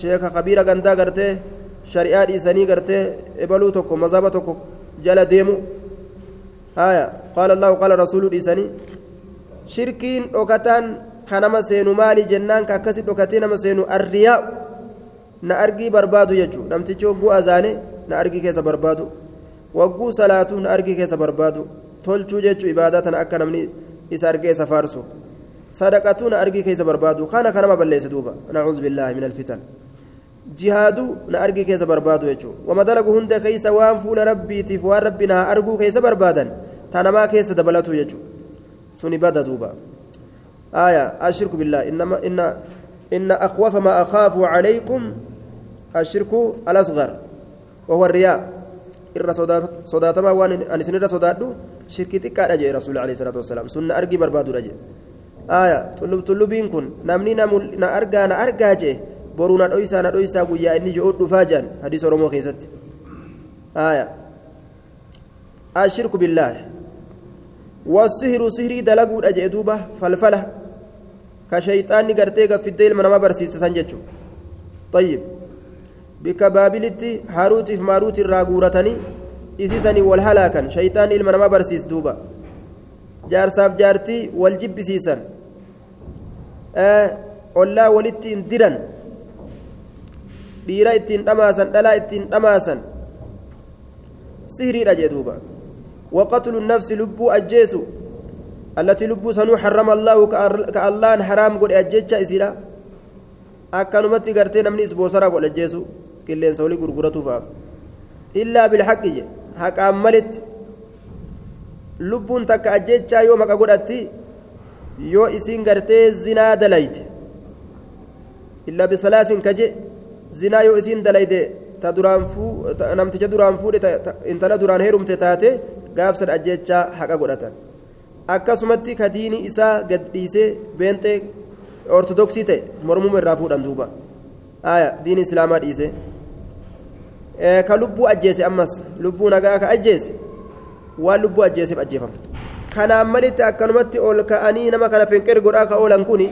[0.00, 1.38] sheeka kabiira gandaa gartee
[1.92, 3.02] shari'aa dhiisanii gartee
[3.44, 4.56] ebaluu tokko mazaba tokko
[5.04, 5.54] jala deemu
[6.76, 8.68] haya qaala allahu qaala rasuulu dhiisanii
[9.74, 10.84] shirkiin dhokataan
[11.28, 14.40] ka nama seenu maali jennaan ka akkasi dhokatee nama seenu arriyaa
[15.42, 17.70] na argii barbaadu jechuu namtichi hogguu azaane
[18.08, 19.04] na argii keessa barbaadu
[19.74, 21.66] wagguu salaatuun argi keessa barbaadu
[22.04, 23.62] tolchuu jechuun ibaadaa tana akka namni
[24.10, 25.04] isa argee isa faarsu
[25.70, 29.60] sadaqatuun argi keessa barbaadu kana kanama balleesse duuba nacuudhu billaahi min alfitan
[30.58, 35.26] jihaaduu na argi keessa barbaadu jechuudha wama dalagu hunda keessa waan fuula rabbiitiif waan rabbi
[35.26, 36.48] na arguu keessa barbaadan
[36.92, 38.26] tanamaa keessa dabalatu jechuudha
[38.90, 39.74] suni bada duuba
[40.74, 42.38] آية الشرك بالله إنما إن
[43.12, 45.12] إن أخوف ما أخاف عليكم
[45.96, 46.32] الشرك
[46.68, 47.16] الأصغر
[47.88, 48.53] وهو الرياء
[49.14, 49.34] irra
[49.92, 51.46] sodaatamaa waan ani isinirra sodaadhu
[51.88, 54.76] shirkii xiqqaadha jee rasuulli alayhi salaatu wasalaam sunna argii barbaadudha jee
[55.48, 55.78] aya
[56.28, 58.96] tullubiin kun namni na argaa na argaa jee
[59.36, 62.68] boruu na dhoysaa na dhoysaa guyyaa inni ji'uu dhufaa jedhan hadiisa oromoo keessatti
[63.86, 64.08] aya
[65.84, 66.64] ashirku billaahi
[67.96, 70.44] wasihiru sihirii dalaguudha jee duuba falfala
[71.50, 74.22] ka shayxaanni gartee gaffiddee ilma namaa barsiisan jechuudha
[74.94, 75.20] طيب
[76.24, 78.96] bikka baabilitti haruutiif maaruuti irraa guuratanii
[79.66, 82.16] isisanii wal halaakan shayxaan ilma namaa barsiis duuba
[83.32, 85.24] jaarsaaf jaartii wal jibbisiisan
[87.62, 88.76] ollaa walittiin diran
[90.66, 92.78] dhiira ittiin dhamaasan dhalaa ittiin dhamaasan
[94.56, 95.36] sihriidha jee duuba
[96.14, 97.82] وقتل النفس لبو أجيسو
[98.78, 100.18] التي لبو سنو حرم الله
[100.76, 102.48] كالله حرام قد أجيتش إسيرا
[104.38, 105.82] قرتي نمني إسبوسرا قد أجيسو
[106.26, 107.44] qilleensa walii gurguratuufaaf
[108.42, 109.24] illaa bilhaqi je
[109.62, 110.38] haqaan malitti
[112.10, 113.98] lubbuun takka ajjechaa yoo maqa godhatti
[115.14, 117.02] yoo isiin gartee zinaa dalayte
[118.72, 119.66] illaa bisalaasin kaje
[120.40, 121.40] zinaa yoo isiin dalayte
[121.80, 122.50] ta duraan fuu
[123.00, 123.78] namticha duraan fuudhe
[124.32, 125.48] intala duraan heerumte taate
[125.96, 127.52] gaafsan ajjechaa haqa godhatan
[128.36, 130.48] akkasumatti ka diini isaa gadhiisee
[130.78, 131.16] beenxee
[131.98, 132.60] ortodoksii ta'e
[132.90, 133.86] mormuma irraa fuudhan duuba
[135.04, 135.86] diini islaamaa dhiise
[137.68, 140.14] ka lubbuu ajjeese ammas lubbuu nagaa ka ajjeese
[140.98, 142.12] waan lubbuu ajjeeseef ajjeefama
[142.74, 146.30] kanaan malitti akkanumatti ol ka'anii nama kana finqir godhaa ka oolan kuni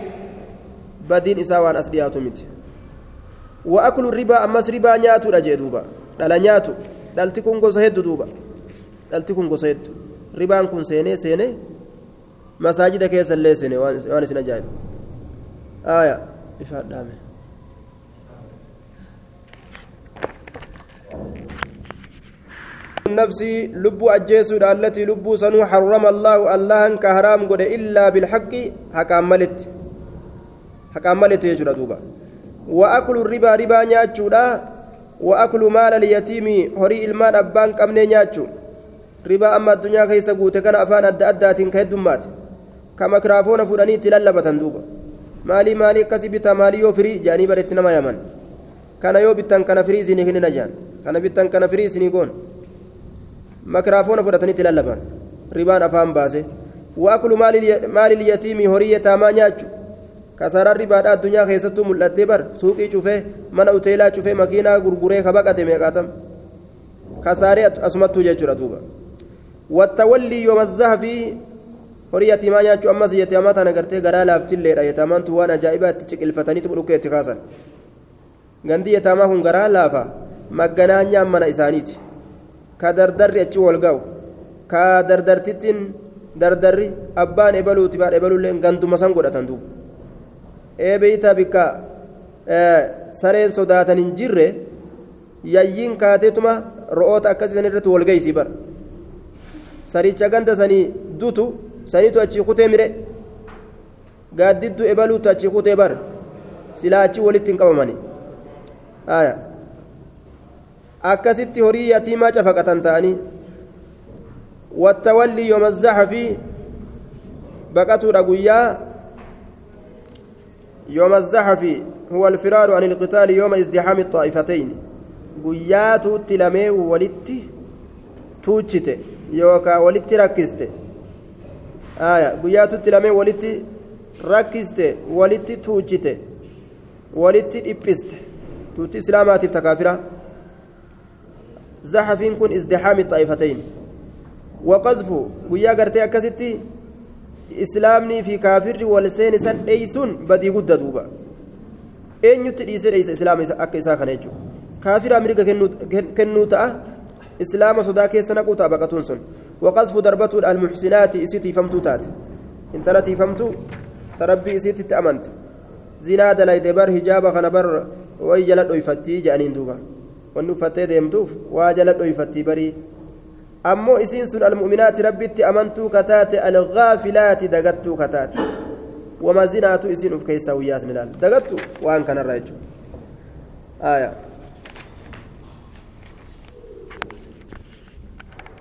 [1.09, 2.53] badiin isaa waan as dhiyaatu miti
[3.65, 5.83] وأكل الربا أمس ربا نياتو رجع دوبا
[6.19, 6.73] دلا نياتو
[7.17, 8.27] دلتي كون غوسا هيد دوبا
[9.13, 9.79] دلتي كون غوسا هيد
[10.35, 11.49] ربا كون سيني سيني
[12.61, 14.65] مساجد كيس اللي سيني وان سينا جايب
[15.87, 16.17] آية
[16.63, 17.22] إفاد دامه
[23.08, 23.42] النفس
[23.84, 28.54] لب أجيسو التي لب سنو حرم الله الله كهرام قد إلا بالحق
[28.98, 29.58] حكا ملت
[30.96, 31.98] حكا ملت يجرى دوبا
[32.78, 34.28] وأكل الربا ربا نياتشو
[35.28, 36.48] وأكل مال اليتيم
[36.82, 38.46] هري المان أبان كمني نياتشو
[39.32, 42.24] ربا أما الدنيا كيس قوت كان أفان أدى أدات كهدمات
[43.00, 44.82] كما كرافون فلاني تلالبة دوبا
[45.50, 48.18] مالي مالي كسبت مالي يوفري جاني بريتنا ما يمن
[49.02, 50.70] كان يو بتان كان فري سيني كن نجان
[51.05, 52.29] كان بتان كان فري سيني كون
[53.75, 54.99] مكرافون فرتني تلالبان
[55.57, 56.45] ربان أفان باسه
[56.97, 57.33] وأكل
[57.97, 59.67] مال اليتيم هرية تاما نياتشو
[60.43, 63.19] kasaaraa ribaadhaa addunyaa keessattuu mul'attee bar suuqii cufee
[63.59, 66.07] mana uteelaa cufee makiinaa gurguree kabaqate meeqaatam
[67.25, 68.79] kasaaree asumattuu jechuudha duuba
[69.79, 71.13] wattawallii yooma zahafi
[72.13, 76.99] horii yatiimaa nyaachuu ammas yatiimaa tana gartee garaa laaftilleedha yataamaan waan ajaa'ibaa itti ciqilfataniitu dhukkee
[77.01, 77.39] itti kaasan
[78.73, 80.03] gandi yataamaa kun garaa laafa
[80.59, 81.95] magganaa nyaan mana isaaniiti.
[82.81, 83.99] Ka dardarri achi wal ga'u
[84.73, 85.79] ka dardartittiin
[86.41, 86.87] dardarri
[87.23, 89.65] abbaan ebaluuti baadha ebaluullee ganduma san godhatan duuba
[90.89, 91.65] eebeyta bikka
[93.21, 94.47] sareen sodaatan hin jirre
[95.55, 96.53] yayyiin kaateetuma
[96.99, 98.49] ro'oota akkasisan irratti walgeysii bar
[99.93, 100.85] saricha ganda sanii
[101.21, 101.45] dutu
[101.93, 102.87] saniitu achii kutee mire.
[104.39, 105.93] Gaaddiddu ebaluutu achii kutee bar
[106.81, 107.95] silaa achii walitti hin qabamani
[111.03, 113.17] akkasitti horii yatiimaa cafaqatan ta'anii
[114.85, 116.25] wattawallii yooma zaxafi
[117.75, 118.65] baqatuudha guyyaa
[120.89, 121.63] يوم الزحف
[122.13, 124.69] هو الفرار عن القتال يوم ازدحام الطائفتين
[125.45, 127.49] guyyaatu tilamee walitti
[128.43, 128.99] tuuchite
[129.33, 130.69] yookaan walitti rakkiste
[132.43, 133.65] guyyaatu tilamee walitti
[134.33, 136.13] rakkiste walitti tuuchite
[137.23, 138.17] walitti dhiphiste
[138.77, 139.99] tuutti islaamaatiif takaafira
[142.39, 143.59] kun izdihaami xaa'ifatayn
[144.65, 146.61] waqazfu guyyaa gartee akkasitti
[147.65, 151.05] islaamnii fi kaafirri wal seen isan dheeysuun badii gudda duuba
[152.23, 154.39] eenyutti dhiisee dheeysa islaama akka isaa kana jechuudha
[154.81, 155.45] kaafira mirga
[156.15, 156.69] kennuu ta'a
[157.39, 159.21] islaama sodaa keessa naquu ta'a baqatuun sun
[159.61, 162.09] waqasfu darbatuudha almuxsinaati isii tiifamtuu taate
[162.75, 163.55] intala tiifamtuu
[164.19, 165.31] tarabbii isiitti amanta
[166.03, 167.67] zinaa dalayde bar hijaaba kana bar
[168.21, 169.77] way jala dhoyfattii jedhaniin duuba
[170.35, 172.75] wanni uffattee deemtuuf waa jala dhoyfattii barii
[173.73, 178.39] ammoo isiin sun almu'minaati rabbitti amantuu kataate algaafilaati dagattuu kataate
[179.29, 181.57] wama zinaatu isiin uf keessaa wuyyaasni laal dagattu
[181.87, 184.13] waan kanarraa jechuudha